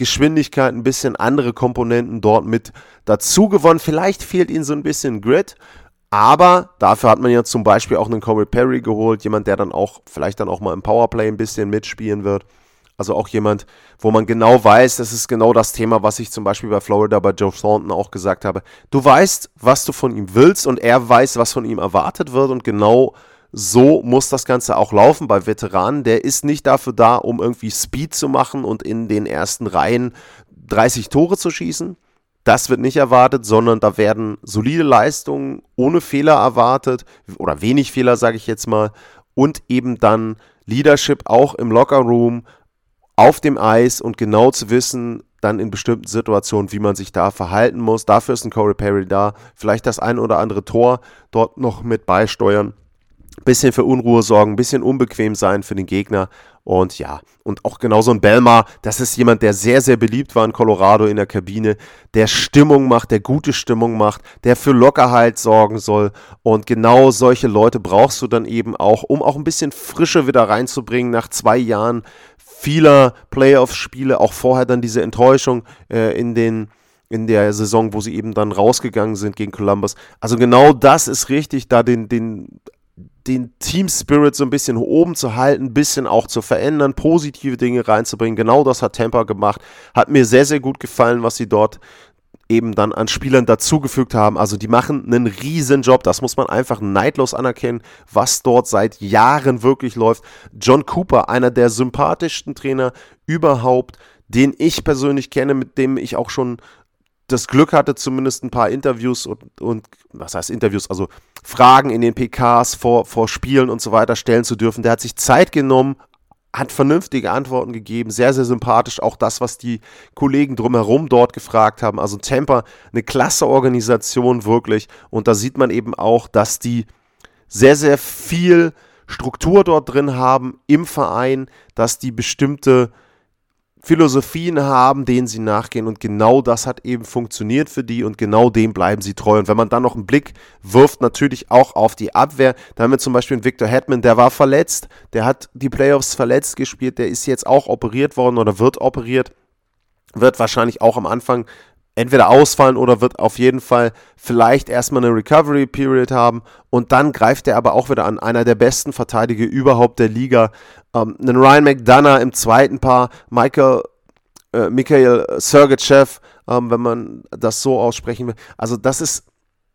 Geschwindigkeit, 0.00 0.72
ein 0.72 0.82
bisschen 0.82 1.14
andere 1.14 1.52
Komponenten 1.52 2.22
dort 2.22 2.46
mit 2.46 2.72
dazu 3.04 3.50
gewonnen. 3.50 3.78
Vielleicht 3.78 4.22
fehlt 4.22 4.50
ihnen 4.50 4.64
so 4.64 4.72
ein 4.72 4.82
bisschen 4.82 5.20
Grit. 5.20 5.56
Aber 6.08 6.70
dafür 6.78 7.10
hat 7.10 7.20
man 7.20 7.30
ja 7.30 7.44
zum 7.44 7.64
Beispiel 7.64 7.98
auch 7.98 8.06
einen 8.06 8.22
Corey 8.22 8.46
Perry 8.46 8.80
geholt, 8.80 9.22
jemand, 9.22 9.46
der 9.46 9.56
dann 9.56 9.72
auch 9.72 10.00
vielleicht 10.06 10.40
dann 10.40 10.48
auch 10.48 10.60
mal 10.60 10.72
im 10.72 10.80
Powerplay 10.80 11.28
ein 11.28 11.36
bisschen 11.36 11.68
mitspielen 11.68 12.24
wird. 12.24 12.46
Also 12.96 13.14
auch 13.14 13.28
jemand, 13.28 13.66
wo 13.98 14.10
man 14.10 14.24
genau 14.24 14.64
weiß, 14.64 14.96
das 14.96 15.12
ist 15.12 15.28
genau 15.28 15.52
das 15.52 15.72
Thema, 15.72 16.02
was 16.02 16.18
ich 16.18 16.30
zum 16.30 16.44
Beispiel 16.44 16.70
bei 16.70 16.80
Florida 16.80 17.20
bei 17.20 17.30
Joe 17.30 17.52
Thornton 17.52 17.92
auch 17.92 18.10
gesagt 18.10 18.46
habe. 18.46 18.62
Du 18.90 19.04
weißt, 19.04 19.50
was 19.60 19.84
du 19.84 19.92
von 19.92 20.16
ihm 20.16 20.34
willst 20.34 20.66
und 20.66 20.80
er 20.80 21.08
weiß, 21.08 21.36
was 21.36 21.52
von 21.52 21.66
ihm 21.66 21.78
erwartet 21.78 22.32
wird 22.32 22.50
und 22.50 22.64
genau 22.64 23.14
so 23.52 24.02
muss 24.02 24.28
das 24.28 24.44
Ganze 24.44 24.76
auch 24.76 24.92
laufen 24.92 25.26
bei 25.26 25.46
Veteranen. 25.46 26.04
Der 26.04 26.24
ist 26.24 26.44
nicht 26.44 26.66
dafür 26.66 26.92
da, 26.92 27.16
um 27.16 27.40
irgendwie 27.40 27.70
Speed 27.70 28.14
zu 28.14 28.28
machen 28.28 28.64
und 28.64 28.82
in 28.82 29.08
den 29.08 29.26
ersten 29.26 29.66
Reihen 29.66 30.14
30 30.68 31.08
Tore 31.08 31.36
zu 31.36 31.50
schießen, 31.50 31.96
das 32.44 32.70
wird 32.70 32.80
nicht 32.80 32.96
erwartet, 32.96 33.44
sondern 33.44 33.80
da 33.80 33.98
werden 33.98 34.38
solide 34.42 34.82
Leistungen 34.82 35.62
ohne 35.76 36.00
Fehler 36.00 36.34
erwartet 36.34 37.04
oder 37.38 37.60
wenig 37.60 37.92
Fehler, 37.92 38.16
sage 38.16 38.36
ich 38.36 38.46
jetzt 38.46 38.66
mal, 38.66 38.92
und 39.34 39.62
eben 39.68 39.98
dann 39.98 40.36
Leadership 40.64 41.22
auch 41.26 41.54
im 41.54 41.70
Lockerroom, 41.70 42.46
auf 43.16 43.40
dem 43.40 43.58
Eis 43.58 44.00
und 44.00 44.16
genau 44.16 44.50
zu 44.50 44.70
wissen, 44.70 45.22
dann 45.42 45.60
in 45.60 45.70
bestimmten 45.70 46.06
Situationen, 46.06 46.72
wie 46.72 46.78
man 46.78 46.96
sich 46.96 47.12
da 47.12 47.30
verhalten 47.30 47.78
muss. 47.78 48.06
Dafür 48.06 48.32
ist 48.34 48.44
ein 48.44 48.50
Corey 48.50 48.74
Perry 48.74 49.06
da. 49.06 49.34
Vielleicht 49.54 49.86
das 49.86 49.98
ein 49.98 50.18
oder 50.18 50.38
andere 50.38 50.64
Tor 50.64 51.00
dort 51.30 51.58
noch 51.58 51.82
mit 51.82 52.06
beisteuern 52.06 52.74
bisschen 53.44 53.72
für 53.72 53.84
Unruhe 53.84 54.22
sorgen, 54.22 54.56
bisschen 54.56 54.82
unbequem 54.82 55.34
sein 55.34 55.62
für 55.62 55.74
den 55.74 55.86
Gegner. 55.86 56.28
Und 56.62 56.98
ja, 56.98 57.20
und 57.42 57.64
auch 57.64 57.78
genauso 57.78 58.10
ein 58.10 58.20
Belmar, 58.20 58.66
das 58.82 59.00
ist 59.00 59.16
jemand, 59.16 59.42
der 59.42 59.54
sehr, 59.54 59.80
sehr 59.80 59.96
beliebt 59.96 60.36
war 60.36 60.44
in 60.44 60.52
Colorado 60.52 61.06
in 61.06 61.16
der 61.16 61.26
Kabine, 61.26 61.76
der 62.14 62.26
Stimmung 62.26 62.86
macht, 62.86 63.10
der 63.10 63.20
gute 63.20 63.52
Stimmung 63.52 63.96
macht, 63.96 64.20
der 64.44 64.56
für 64.56 64.72
Lockerheit 64.72 65.38
sorgen 65.38 65.78
soll. 65.78 66.12
Und 66.42 66.66
genau 66.66 67.10
solche 67.10 67.48
Leute 67.48 67.80
brauchst 67.80 68.20
du 68.20 68.26
dann 68.26 68.44
eben 68.44 68.76
auch, 68.76 69.02
um 69.04 69.22
auch 69.22 69.36
ein 69.36 69.44
bisschen 69.44 69.72
Frische 69.72 70.26
wieder 70.26 70.48
reinzubringen 70.48 71.10
nach 71.10 71.28
zwei 71.28 71.56
Jahren 71.56 72.02
vieler 72.36 73.14
Playoff-Spiele, 73.30 74.20
auch 74.20 74.34
vorher 74.34 74.66
dann 74.66 74.82
diese 74.82 75.02
Enttäuschung 75.02 75.64
äh, 75.90 76.18
in 76.18 76.34
den 76.34 76.68
in 77.08 77.26
der 77.26 77.52
Saison, 77.52 77.92
wo 77.92 78.00
sie 78.00 78.14
eben 78.14 78.34
dann 78.34 78.52
rausgegangen 78.52 79.16
sind 79.16 79.34
gegen 79.34 79.50
Columbus. 79.50 79.96
Also 80.20 80.36
genau 80.36 80.72
das 80.72 81.08
ist 81.08 81.28
richtig, 81.28 81.66
da 81.66 81.82
den, 81.82 82.08
den 82.08 82.60
den 83.30 83.56
Team 83.60 83.88
Spirit 83.88 84.34
so 84.34 84.42
ein 84.42 84.50
bisschen 84.50 84.76
oben 84.76 85.14
zu 85.14 85.36
halten, 85.36 85.66
ein 85.66 85.74
bisschen 85.74 86.08
auch 86.08 86.26
zu 86.26 86.42
verändern, 86.42 86.94
positive 86.94 87.56
Dinge 87.56 87.86
reinzubringen. 87.86 88.34
Genau 88.34 88.64
das 88.64 88.82
hat 88.82 88.96
Tampa 88.96 89.22
gemacht. 89.22 89.60
Hat 89.94 90.08
mir 90.08 90.24
sehr, 90.24 90.44
sehr 90.44 90.58
gut 90.58 90.80
gefallen, 90.80 91.22
was 91.22 91.36
sie 91.36 91.48
dort 91.48 91.78
eben 92.48 92.74
dann 92.74 92.92
an 92.92 93.06
Spielern 93.06 93.46
dazugefügt 93.46 94.14
haben. 94.14 94.36
Also 94.36 94.56
die 94.56 94.66
machen 94.66 95.04
einen 95.06 95.28
riesen 95.28 95.82
Job. 95.82 96.02
Das 96.02 96.20
muss 96.20 96.36
man 96.36 96.48
einfach 96.48 96.80
neidlos 96.80 97.32
anerkennen, 97.32 97.82
was 98.12 98.42
dort 98.42 98.66
seit 98.66 99.00
Jahren 99.00 99.62
wirklich 99.62 99.94
läuft. 99.94 100.24
John 100.60 100.84
Cooper, 100.84 101.28
einer 101.28 101.52
der 101.52 101.70
sympathischsten 101.70 102.56
Trainer 102.56 102.92
überhaupt, 103.26 103.98
den 104.26 104.54
ich 104.58 104.82
persönlich 104.82 105.30
kenne, 105.30 105.54
mit 105.54 105.78
dem 105.78 105.96
ich 105.96 106.16
auch 106.16 106.30
schon 106.30 106.56
das 107.32 107.46
Glück 107.46 107.72
hatte, 107.72 107.94
zumindest 107.94 108.44
ein 108.44 108.50
paar 108.50 108.70
Interviews 108.70 109.26
und, 109.26 109.60
und 109.60 109.86
was 110.12 110.34
heißt 110.34 110.50
Interviews, 110.50 110.88
also 110.88 111.08
Fragen 111.42 111.90
in 111.90 112.00
den 112.00 112.14
PKs 112.14 112.74
vor, 112.74 113.06
vor 113.06 113.28
Spielen 113.28 113.70
und 113.70 113.80
so 113.80 113.92
weiter 113.92 114.16
stellen 114.16 114.44
zu 114.44 114.56
dürfen. 114.56 114.82
Der 114.82 114.92
hat 114.92 115.00
sich 115.00 115.16
Zeit 115.16 115.52
genommen, 115.52 115.96
hat 116.54 116.72
vernünftige 116.72 117.30
Antworten 117.30 117.72
gegeben, 117.72 118.10
sehr, 118.10 118.32
sehr 118.32 118.44
sympathisch. 118.44 119.00
Auch 119.00 119.16
das, 119.16 119.40
was 119.40 119.56
die 119.56 119.80
Kollegen 120.14 120.56
drumherum 120.56 121.08
dort 121.08 121.32
gefragt 121.32 121.82
haben. 121.82 122.00
Also 122.00 122.16
Temper, 122.16 122.64
eine 122.92 123.02
klasse 123.02 123.46
Organisation 123.46 124.44
wirklich. 124.44 124.88
Und 125.10 125.28
da 125.28 125.34
sieht 125.34 125.58
man 125.58 125.70
eben 125.70 125.94
auch, 125.94 126.26
dass 126.26 126.58
die 126.58 126.86
sehr, 127.46 127.76
sehr 127.76 127.98
viel 127.98 128.72
Struktur 129.06 129.64
dort 129.64 129.92
drin 129.92 130.16
haben 130.16 130.60
im 130.66 130.86
Verein, 130.86 131.48
dass 131.74 131.98
die 131.98 132.12
bestimmte 132.12 132.92
Philosophien 133.82 134.60
haben, 134.60 135.04
denen 135.06 135.26
sie 135.26 135.38
nachgehen. 135.38 135.86
Und 135.86 136.00
genau 136.00 136.42
das 136.42 136.66
hat 136.66 136.84
eben 136.84 137.04
funktioniert 137.04 137.70
für 137.70 137.82
die. 137.82 138.04
Und 138.04 138.18
genau 138.18 138.50
dem 138.50 138.74
bleiben 138.74 139.00
sie 139.00 139.14
treu. 139.14 139.38
Und 139.38 139.48
wenn 139.48 139.56
man 139.56 139.70
dann 139.70 139.82
noch 139.82 139.94
einen 139.94 140.06
Blick 140.06 140.34
wirft, 140.62 141.00
natürlich 141.00 141.50
auch 141.50 141.74
auf 141.74 141.96
die 141.96 142.14
Abwehr, 142.14 142.54
da 142.74 142.84
haben 142.84 142.90
wir 142.90 142.98
zum 142.98 143.12
Beispiel 143.12 143.36
einen 143.36 143.44
Victor 143.44 143.68
Hetman, 143.68 144.02
der 144.02 144.16
war 144.16 144.30
verletzt, 144.30 144.88
der 145.14 145.24
hat 145.24 145.48
die 145.54 145.70
Playoffs 145.70 146.14
verletzt 146.14 146.56
gespielt, 146.56 146.98
der 146.98 147.08
ist 147.08 147.26
jetzt 147.26 147.46
auch 147.46 147.66
operiert 147.68 148.16
worden 148.16 148.38
oder 148.38 148.58
wird 148.58 148.80
operiert, 148.80 149.32
wird 150.14 150.38
wahrscheinlich 150.38 150.82
auch 150.82 150.96
am 150.96 151.06
Anfang 151.06 151.46
entweder 152.00 152.28
ausfallen 152.28 152.76
oder 152.76 153.00
wird 153.00 153.18
auf 153.18 153.38
jeden 153.38 153.60
Fall 153.60 153.92
vielleicht 154.16 154.68
erstmal 154.68 155.04
eine 155.04 155.14
Recovery 155.14 155.66
Period 155.66 156.10
haben 156.10 156.42
und 156.70 156.92
dann 156.92 157.12
greift 157.12 157.46
er 157.46 157.56
aber 157.56 157.74
auch 157.74 157.90
wieder 157.90 158.06
an 158.06 158.18
einer 158.18 158.44
der 158.44 158.54
besten 158.54 158.92
Verteidiger 158.92 159.44
überhaupt 159.44 159.98
der 159.98 160.08
Liga. 160.08 160.50
Ähm, 160.94 161.16
einen 161.20 161.36
Ryan 161.36 161.64
McDonough 161.64 162.20
im 162.20 162.32
zweiten 162.32 162.78
Paar, 162.78 163.10
Michael, 163.28 163.82
äh, 164.52 164.70
Mikhail 164.70 165.26
Sergeyev, 165.38 166.20
ähm, 166.48 166.70
wenn 166.70 166.80
man 166.80 167.22
das 167.30 167.62
so 167.62 167.78
aussprechen 167.78 168.28
will. 168.28 168.34
Also 168.56 168.76
das 168.76 169.00
ist 169.00 169.29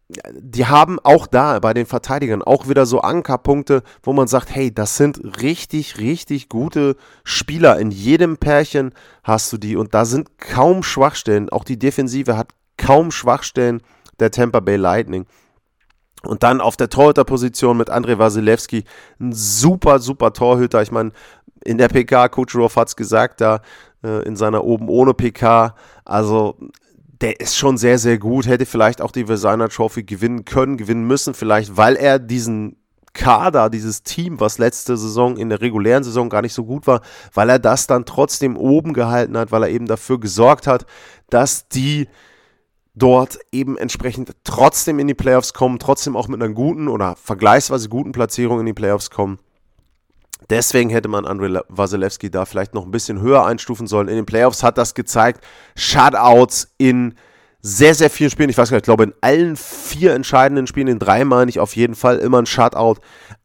die 0.07 0.67
haben 0.67 0.99
auch 0.99 1.25
da 1.25 1.59
bei 1.59 1.73
den 1.73 1.87
Verteidigern 1.87 2.43
auch 2.43 2.67
wieder 2.69 2.85
so 2.85 3.01
Ankerpunkte, 3.01 3.81
wo 4.03 4.13
man 4.13 4.27
sagt, 4.27 4.53
hey, 4.53 4.73
das 4.73 4.97
sind 4.97 5.41
richtig, 5.41 5.97
richtig 5.97 6.47
gute 6.47 6.95
Spieler. 7.23 7.79
In 7.79 7.89
jedem 7.89 8.37
Pärchen 8.37 8.93
hast 9.23 9.51
du 9.51 9.57
die 9.57 9.75
und 9.75 9.95
da 9.95 10.05
sind 10.05 10.37
kaum 10.37 10.83
Schwachstellen. 10.83 11.49
Auch 11.49 11.63
die 11.63 11.79
Defensive 11.79 12.37
hat 12.37 12.49
kaum 12.77 13.09
Schwachstellen 13.09 13.81
der 14.19 14.29
Tampa 14.29 14.59
Bay 14.59 14.75
Lightning. 14.75 15.25
Und 16.21 16.43
dann 16.43 16.61
auf 16.61 16.77
der 16.77 16.89
Torhüterposition 16.89 17.77
mit 17.77 17.89
Andrei 17.89 18.17
Wasilewski, 18.17 18.83
ein 19.19 19.31
super, 19.33 19.99
super 19.99 20.33
Torhüter. 20.33 20.81
Ich 20.81 20.91
meine, 20.91 21.11
in 21.63 21.77
der 21.77 21.87
PK, 21.87 22.29
Kucherov 22.29 22.75
hat 22.75 22.89
es 22.89 22.95
gesagt, 22.95 23.41
da 23.41 23.61
äh, 24.03 24.23
in 24.25 24.35
seiner 24.35 24.63
oben 24.63 24.87
ohne 24.87 25.13
PK. 25.13 25.75
Also 26.03 26.57
der 27.25 27.39
ist 27.39 27.57
schon 27.57 27.79
sehr, 27.79 27.97
sehr 27.97 28.19
gut. 28.19 28.45
Hätte 28.45 28.67
vielleicht 28.67 29.01
auch 29.01 29.09
die 29.09 29.23
Designer 29.23 29.67
Trophy 29.67 30.03
gewinnen 30.03 30.45
können, 30.45 30.77
gewinnen 30.77 31.07
müssen, 31.07 31.33
vielleicht, 31.33 31.75
weil 31.75 31.95
er 31.95 32.19
diesen 32.19 32.77
Kader, 33.13 33.71
dieses 33.71 34.03
Team, 34.03 34.39
was 34.39 34.59
letzte 34.59 34.95
Saison 34.95 35.35
in 35.35 35.49
der 35.49 35.59
regulären 35.59 36.03
Saison 36.03 36.29
gar 36.29 36.43
nicht 36.43 36.53
so 36.53 36.65
gut 36.65 36.85
war, 36.85 37.01
weil 37.33 37.49
er 37.49 37.57
das 37.57 37.87
dann 37.87 38.05
trotzdem 38.05 38.55
oben 38.55 38.93
gehalten 38.93 39.35
hat, 39.39 39.51
weil 39.51 39.63
er 39.63 39.69
eben 39.69 39.87
dafür 39.87 40.19
gesorgt 40.19 40.67
hat, 40.67 40.85
dass 41.31 41.67
die 41.67 42.07
dort 42.93 43.39
eben 43.51 43.75
entsprechend 43.75 44.35
trotzdem 44.43 44.99
in 44.99 45.07
die 45.07 45.15
Playoffs 45.15 45.55
kommen, 45.55 45.79
trotzdem 45.79 46.15
auch 46.15 46.27
mit 46.27 46.43
einer 46.43 46.53
guten 46.53 46.87
oder 46.87 47.15
vergleichsweise 47.15 47.89
guten 47.89 48.11
Platzierung 48.11 48.59
in 48.59 48.67
die 48.67 48.73
Playoffs 48.73 49.09
kommen. 49.09 49.39
Deswegen 50.49 50.89
hätte 50.89 51.07
man 51.07 51.25
Andrei 51.25 51.59
Wasilewski 51.69 52.29
da 52.29 52.45
vielleicht 52.45 52.73
noch 52.73 52.85
ein 52.85 52.91
bisschen 52.91 53.19
höher 53.19 53.45
einstufen 53.45 53.87
sollen. 53.87 54.07
In 54.07 54.15
den 54.15 54.25
Playoffs 54.25 54.63
hat 54.63 54.77
das 54.77 54.93
gezeigt. 54.93 55.43
Shutouts 55.75 56.73
in 56.77 57.15
sehr, 57.61 57.95
sehr 57.95 58.11
vielen 58.11 58.29
Spielen. 58.29 58.49
Ich 58.49 58.57
weiß 58.57 58.69
gar 58.69 58.77
nicht, 58.77 58.83
ich 58.83 58.85
glaube 58.85 59.05
in 59.05 59.13
allen 59.21 59.55
vier 59.55 60.13
entscheidenden 60.13 60.67
Spielen, 60.67 60.87
in 60.87 60.99
drei 60.99 61.25
meine 61.25 61.49
ich 61.49 61.59
auf 61.59 61.75
jeden 61.75 61.95
Fall 61.95 62.17
immer 62.17 62.39
ein 62.39 62.45
Shutout. 62.45 62.97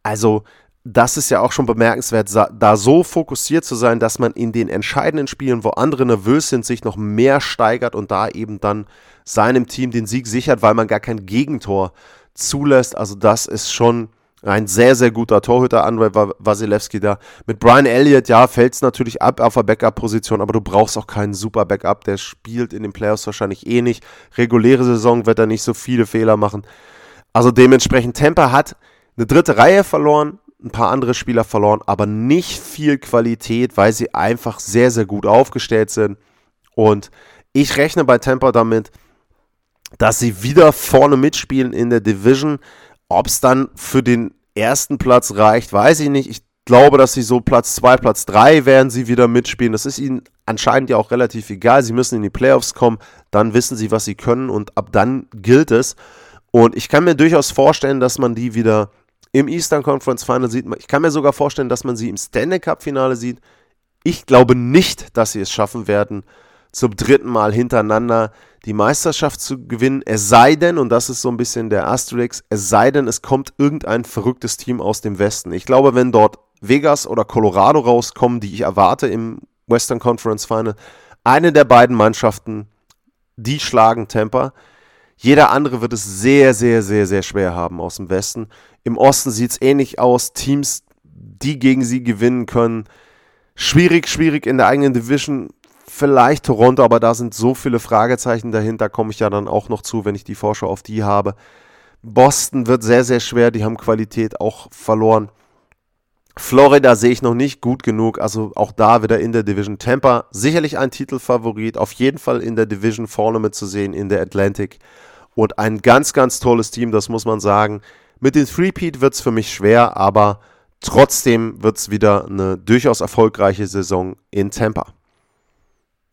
Also 0.03 0.45
das 0.85 1.17
ist 1.17 1.31
ja 1.31 1.41
auch 1.41 1.53
schon 1.53 1.67
bemerkenswert, 1.67 2.31
da 2.35 2.77
so 2.77 3.03
fokussiert 3.03 3.65
zu 3.65 3.75
sein, 3.75 3.99
dass 3.99 4.19
man 4.19 4.33
in 4.33 4.53
den 4.53 4.69
entscheidenden 4.69 5.27
Spielen, 5.27 5.63
wo 5.65 5.71
andere 5.71 6.07
nervös 6.07 6.49
sind, 6.49 6.65
sich 6.65 6.85
noch 6.85 6.97
mehr 6.97 7.41
steigert 7.41 7.95
und 7.95 8.11
da 8.11 8.29
eben 8.29 8.61
dann 8.61 8.87
seinem 9.25 9.67
Team 9.67 9.91
den 9.91 10.07
Sieg 10.07 10.27
sichert, 10.27 10.63
weil 10.63 10.75
man 10.75 10.87
gar 10.87 11.01
kein 11.01 11.27
Gegentor 11.27 11.93
zulässt. 12.35 12.97
Also 12.97 13.15
das 13.15 13.47
ist 13.47 13.73
schon 13.73 14.09
ein 14.42 14.66
sehr, 14.66 14.94
sehr 14.94 15.11
guter 15.11 15.42
Torhüter, 15.42 15.85
Andrei 15.85 16.09
Wasilewski 16.12 16.98
da. 16.98 17.18
Mit 17.46 17.61
Brian 17.61 17.85
Elliott, 17.85 18.29
ja, 18.29 18.46
fällt 18.46 18.74
es 18.74 18.83
natürlich 18.83 19.20
ab 19.20 19.40
auf 19.40 19.55
der 19.55 19.64
Backup-Position, 19.64 20.40
aber 20.40 20.55
du 20.55 20.61
brauchst 20.61 20.96
auch 20.96 21.07
keinen 21.07 21.35
super 21.35 21.66
Backup. 21.66 22.05
Der 22.05 22.16
spielt 22.16 22.72
in 22.72 22.83
den 22.83 22.92
Playoffs 22.92 23.26
wahrscheinlich 23.26 23.66
eh 23.66 23.83
nicht. 23.83 24.03
Reguläre 24.38 24.85
Saison 24.85 25.26
wird 25.26 25.38
er 25.38 25.46
nicht 25.46 25.62
so 25.62 25.74
viele 25.74 26.07
Fehler 26.07 26.37
machen. 26.37 26.62
Also 27.33 27.50
dementsprechend, 27.50 28.16
Temper 28.16 28.50
hat 28.50 28.76
eine 29.16 29.26
dritte 29.26 29.59
Reihe 29.59 29.85
verloren, 29.85 30.38
ein 30.62 30.70
paar 30.70 30.90
andere 30.90 31.14
Spieler 31.14 31.44
verloren, 31.44 31.81
aber 31.87 32.07
nicht 32.07 32.59
viel 32.59 32.98
Qualität, 32.98 33.76
weil 33.76 33.92
sie 33.92 34.14
einfach 34.14 34.61
sehr, 34.61 34.90
sehr 34.90 35.07
gut 35.07 35.26
aufgestellt 35.26 35.90
sind. 35.90 36.18
Und 36.74 37.11
ich 37.53 37.76
rechne 37.76 38.05
bei 38.05 38.18
Temper 38.18 38.53
damit, 38.53 38.90
dass 39.98 40.18
sie 40.18 40.42
wieder 40.42 40.72
vorne 40.72 41.16
mitspielen 41.16 41.72
in 41.72 41.90
der 41.90 42.00
Division. 42.00 42.59
Ob 43.11 43.27
es 43.27 43.40
dann 43.40 43.68
für 43.75 44.03
den 44.03 44.33
ersten 44.55 44.96
Platz 44.96 45.35
reicht, 45.35 45.73
weiß 45.73 45.99
ich 46.01 46.09
nicht. 46.09 46.31
Ich 46.31 46.42
glaube, 46.64 46.96
dass 46.96 47.12
sie 47.12 47.23
so 47.23 47.40
Platz 47.40 47.75
2, 47.75 47.96
Platz 47.96 48.25
3 48.25 48.64
werden 48.66 48.88
sie 48.88 49.09
wieder 49.09 49.27
mitspielen. 49.27 49.73
Das 49.73 49.85
ist 49.85 49.99
ihnen 49.99 50.23
anscheinend 50.46 50.90
ja 50.90 50.96
auch 50.96 51.11
relativ 51.11 51.51
egal. 51.51 51.83
Sie 51.83 51.92
müssen 51.92 52.14
in 52.14 52.23
die 52.23 52.31
Playoffs 52.31 52.73
kommen, 52.73 52.99
dann 53.33 53.53
wissen 53.53 53.77
sie, 53.77 53.90
was 53.90 54.05
sie 54.05 54.14
können 54.14 54.49
und 54.49 54.79
ab 54.79 54.90
dann 54.92 55.27
gilt 55.35 55.73
es. 55.73 55.96
Und 56.53 56.77
ich 56.77 56.88
kann 56.88 57.03
mir 57.03 57.16
durchaus 57.16 57.51
vorstellen, 57.51 57.99
dass 57.99 58.18
man 58.18 58.37
die 58.37 58.55
wieder 58.55 58.90
im 59.33 59.49
Eastern 59.49 59.83
Conference 59.83 60.23
Final 60.23 60.49
sieht. 60.49 60.66
Ich 60.79 60.87
kann 60.87 61.03
mir 61.03 61.11
sogar 61.11 61.33
vorstellen, 61.33 61.68
dass 61.68 61.83
man 61.83 61.96
sie 61.96 62.09
im 62.09 62.16
Stanley 62.16 62.61
Cup 62.61 62.85
Finale 62.85 63.16
sieht. 63.16 63.40
Ich 64.05 64.25
glaube 64.25 64.55
nicht, 64.55 65.16
dass 65.16 65.33
sie 65.33 65.40
es 65.40 65.51
schaffen 65.51 65.88
werden, 65.88 66.23
zum 66.72 66.96
dritten 66.96 67.28
Mal 67.28 67.52
hintereinander 67.52 68.33
die 68.64 68.72
Meisterschaft 68.72 69.40
zu 69.40 69.66
gewinnen. 69.66 70.02
Es 70.04 70.28
sei 70.28 70.54
denn, 70.54 70.78
und 70.78 70.90
das 70.90 71.09
ist 71.09 71.22
so 71.22 71.30
ein 71.30 71.37
bisschen 71.37 71.70
der 71.70 71.88
Asterix, 71.88 72.44
es 72.50 72.68
sei 72.68 72.90
denn, 72.90 73.09
es 73.09 73.22
kommt 73.22 73.54
irgendein 73.59 74.04
verrücktes 74.04 74.56
Team 74.56 74.80
aus 74.80 75.00
dem 75.00 75.18
Westen. 75.18 75.52
Ich 75.52 75.64
glaube, 75.64 75.94
wenn 75.94 76.12
dort 76.12 76.38
Vegas 76.61 77.06
oder 77.06 77.24
Colorado 77.24 77.80
rauskommen, 77.80 78.40
die 78.40 78.52
ich 78.52 78.61
erwarte 78.62 79.06
im 79.06 79.40
Western 79.66 79.98
Conference 79.98 80.44
Final, 80.44 80.74
eine 81.24 81.52
der 81.52 81.64
beiden 81.64 81.96
Mannschaften, 81.96 82.68
die 83.37 83.61
schlagen 83.61 84.09
Tampa. 84.09 84.52
Jeder 85.16 85.50
andere 85.50 85.80
wird 85.80 85.92
es 85.92 86.04
sehr, 86.04 86.54
sehr, 86.54 86.83
sehr, 86.83 87.06
sehr 87.06 87.22
schwer 87.22 87.54
haben 87.54 87.80
aus 87.80 87.96
dem 87.96 88.11
Westen. 88.11 88.48
Im 88.85 88.96
Osten 88.96 89.30
sieht 89.30 89.52
es 89.52 89.62
ähnlich 89.62 89.98
aus. 89.98 90.33
Teams, 90.33 90.83
die 91.04 91.59
gegen 91.59 91.85
sie 91.85 92.02
gewinnen 92.02 92.46
können. 92.46 92.85
Schwierig, 93.54 94.09
schwierig 94.09 94.46
in 94.46 94.56
der 94.56 94.66
eigenen 94.66 94.94
Division 94.94 95.50
Vielleicht 95.92 96.44
Toronto, 96.44 96.85
aber 96.85 97.00
da 97.00 97.14
sind 97.14 97.35
so 97.35 97.53
viele 97.53 97.81
Fragezeichen 97.81 98.53
dahinter, 98.53 98.88
komme 98.88 99.11
ich 99.11 99.18
ja 99.18 99.29
dann 99.29 99.48
auch 99.48 99.68
noch 99.68 99.83
zu, 99.83 100.05
wenn 100.05 100.14
ich 100.14 100.22
die 100.22 100.37
Vorschau 100.37 100.68
auf 100.68 100.85
die 100.85 101.03
habe. 101.03 101.35
Boston 102.00 102.68
wird 102.68 102.85
sehr, 102.85 103.03
sehr 103.03 103.18
schwer, 103.18 103.50
die 103.50 103.64
haben 103.64 103.76
Qualität 103.76 104.40
auch 104.40 104.68
verloren. 104.70 105.31
Florida 106.38 106.94
sehe 106.94 107.11
ich 107.11 107.22
noch 107.22 107.35
nicht 107.35 107.61
gut 107.61 107.83
genug, 107.83 108.20
also 108.20 108.53
auch 108.55 108.70
da 108.70 109.03
wieder 109.03 109.18
in 109.18 109.33
der 109.33 109.42
Division. 109.42 109.79
Tampa 109.79 110.26
sicherlich 110.31 110.79
ein 110.79 110.92
Titelfavorit, 110.92 111.76
auf 111.76 111.90
jeden 111.92 112.18
Fall 112.18 112.40
in 112.40 112.55
der 112.55 112.66
Division 112.66 113.09
vorne 113.09 113.40
mit 113.40 113.57
zu 113.57 113.66
sehen 113.66 113.92
in 113.92 114.09
der 114.09 114.22
Atlantic. 114.22 114.79
Und 115.35 115.59
ein 115.59 115.83
ganz, 115.83 116.12
ganz 116.12 116.38
tolles 116.38 116.70
Team, 116.70 116.92
das 116.92 117.09
muss 117.09 117.24
man 117.24 117.40
sagen. 117.40 117.83
Mit 118.20 118.37
den 118.37 118.46
Threepeat 118.46 119.00
wird 119.00 119.14
es 119.14 119.20
für 119.20 119.33
mich 119.33 119.53
schwer, 119.53 119.96
aber 119.96 120.38
trotzdem 120.81 121.61
wird 121.64 121.79
es 121.79 121.90
wieder 121.90 122.26
eine 122.26 122.57
durchaus 122.57 123.00
erfolgreiche 123.00 123.66
Saison 123.66 124.14
in 124.31 124.53
Tampa. 124.53 124.94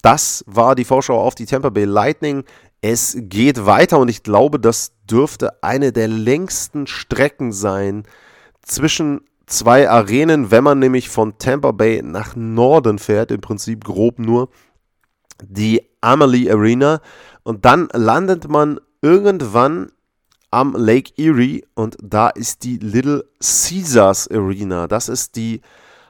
Das 0.01 0.43
war 0.47 0.75
die 0.75 0.85
Vorschau 0.85 1.19
auf 1.19 1.35
die 1.35 1.45
Tampa 1.45 1.69
Bay 1.69 1.85
Lightning. 1.85 2.43
Es 2.81 3.17
geht 3.19 3.65
weiter 3.65 3.99
und 3.99 4.09
ich 4.09 4.23
glaube, 4.23 4.59
das 4.59 4.93
dürfte 5.09 5.63
eine 5.63 5.91
der 5.91 6.07
längsten 6.07 6.87
Strecken 6.87 7.51
sein 7.51 8.03
zwischen 8.61 9.21
zwei 9.47 9.89
Arenen, 9.89 10.51
wenn 10.51 10.63
man 10.63 10.79
nämlich 10.79 11.09
von 11.09 11.37
Tampa 11.39 11.71
Bay 11.71 12.01
nach 12.03 12.35
Norden 12.35 12.99
fährt, 12.99 13.31
im 13.31 13.41
Prinzip 13.41 13.83
grob 13.83 14.19
nur 14.19 14.49
die 15.41 15.81
Amalie 16.01 16.51
Arena 16.51 17.01
und 17.43 17.65
dann 17.65 17.89
landet 17.93 18.47
man 18.47 18.79
irgendwann 19.01 19.91
am 20.51 20.75
Lake 20.75 21.11
Erie 21.17 21.63
und 21.75 21.97
da 22.01 22.29
ist 22.29 22.63
die 22.63 22.77
Little 22.77 23.25
Caesars 23.39 24.29
Arena. 24.29 24.87
Das 24.87 25.09
ist 25.09 25.35
die 25.35 25.61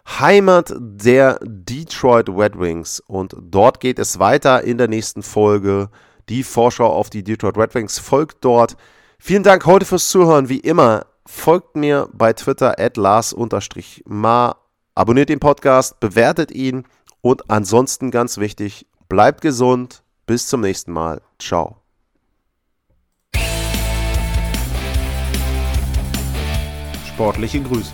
Heimat 0.08 0.74
der 0.78 1.40
Detroit 1.44 2.30
Red 2.30 2.60
Wings. 2.60 3.02
Und 3.02 3.36
dort 3.40 3.80
geht 3.80 4.00
es 4.00 4.20
weiter 4.20 4.64
in 4.64 4.78
der 4.78 4.88
nächsten 4.88 5.22
Folge. 5.22 5.90
Die 6.30 6.44
Vorschau 6.44 6.88
auf 6.88 7.10
die 7.10 7.24
Detroit 7.24 7.58
Red 7.58 7.76
Wings 7.76 8.00
folgt 8.00 8.44
dort. 8.44 8.78
Vielen 9.20 9.44
Dank 9.44 9.66
heute 9.66 9.86
fürs 9.86 10.10
Zuhören. 10.10 10.50
Wie 10.50 10.60
immer, 10.60 11.06
folgt 11.26 11.76
mir 11.76 12.10
bei 12.14 12.34
Twitter 12.34 12.80
at 12.80 12.98
Lars-Ma. 12.98 14.56
Abonniert 14.96 15.30
den 15.30 15.40
Podcast, 15.40 16.00
bewertet 16.00 16.52
ihn 16.52 16.86
und 17.22 17.50
ansonsten 17.52 18.10
ganz 18.10 18.38
wichtig, 18.38 18.88
bleibt 19.10 19.42
gesund. 19.42 20.04
Bis 20.26 20.48
zum 20.48 20.62
nächsten 20.62 20.92
Mal. 20.92 21.22
Ciao. 21.40 21.78
Sportliche 27.08 27.62
Grüße. 27.62 27.94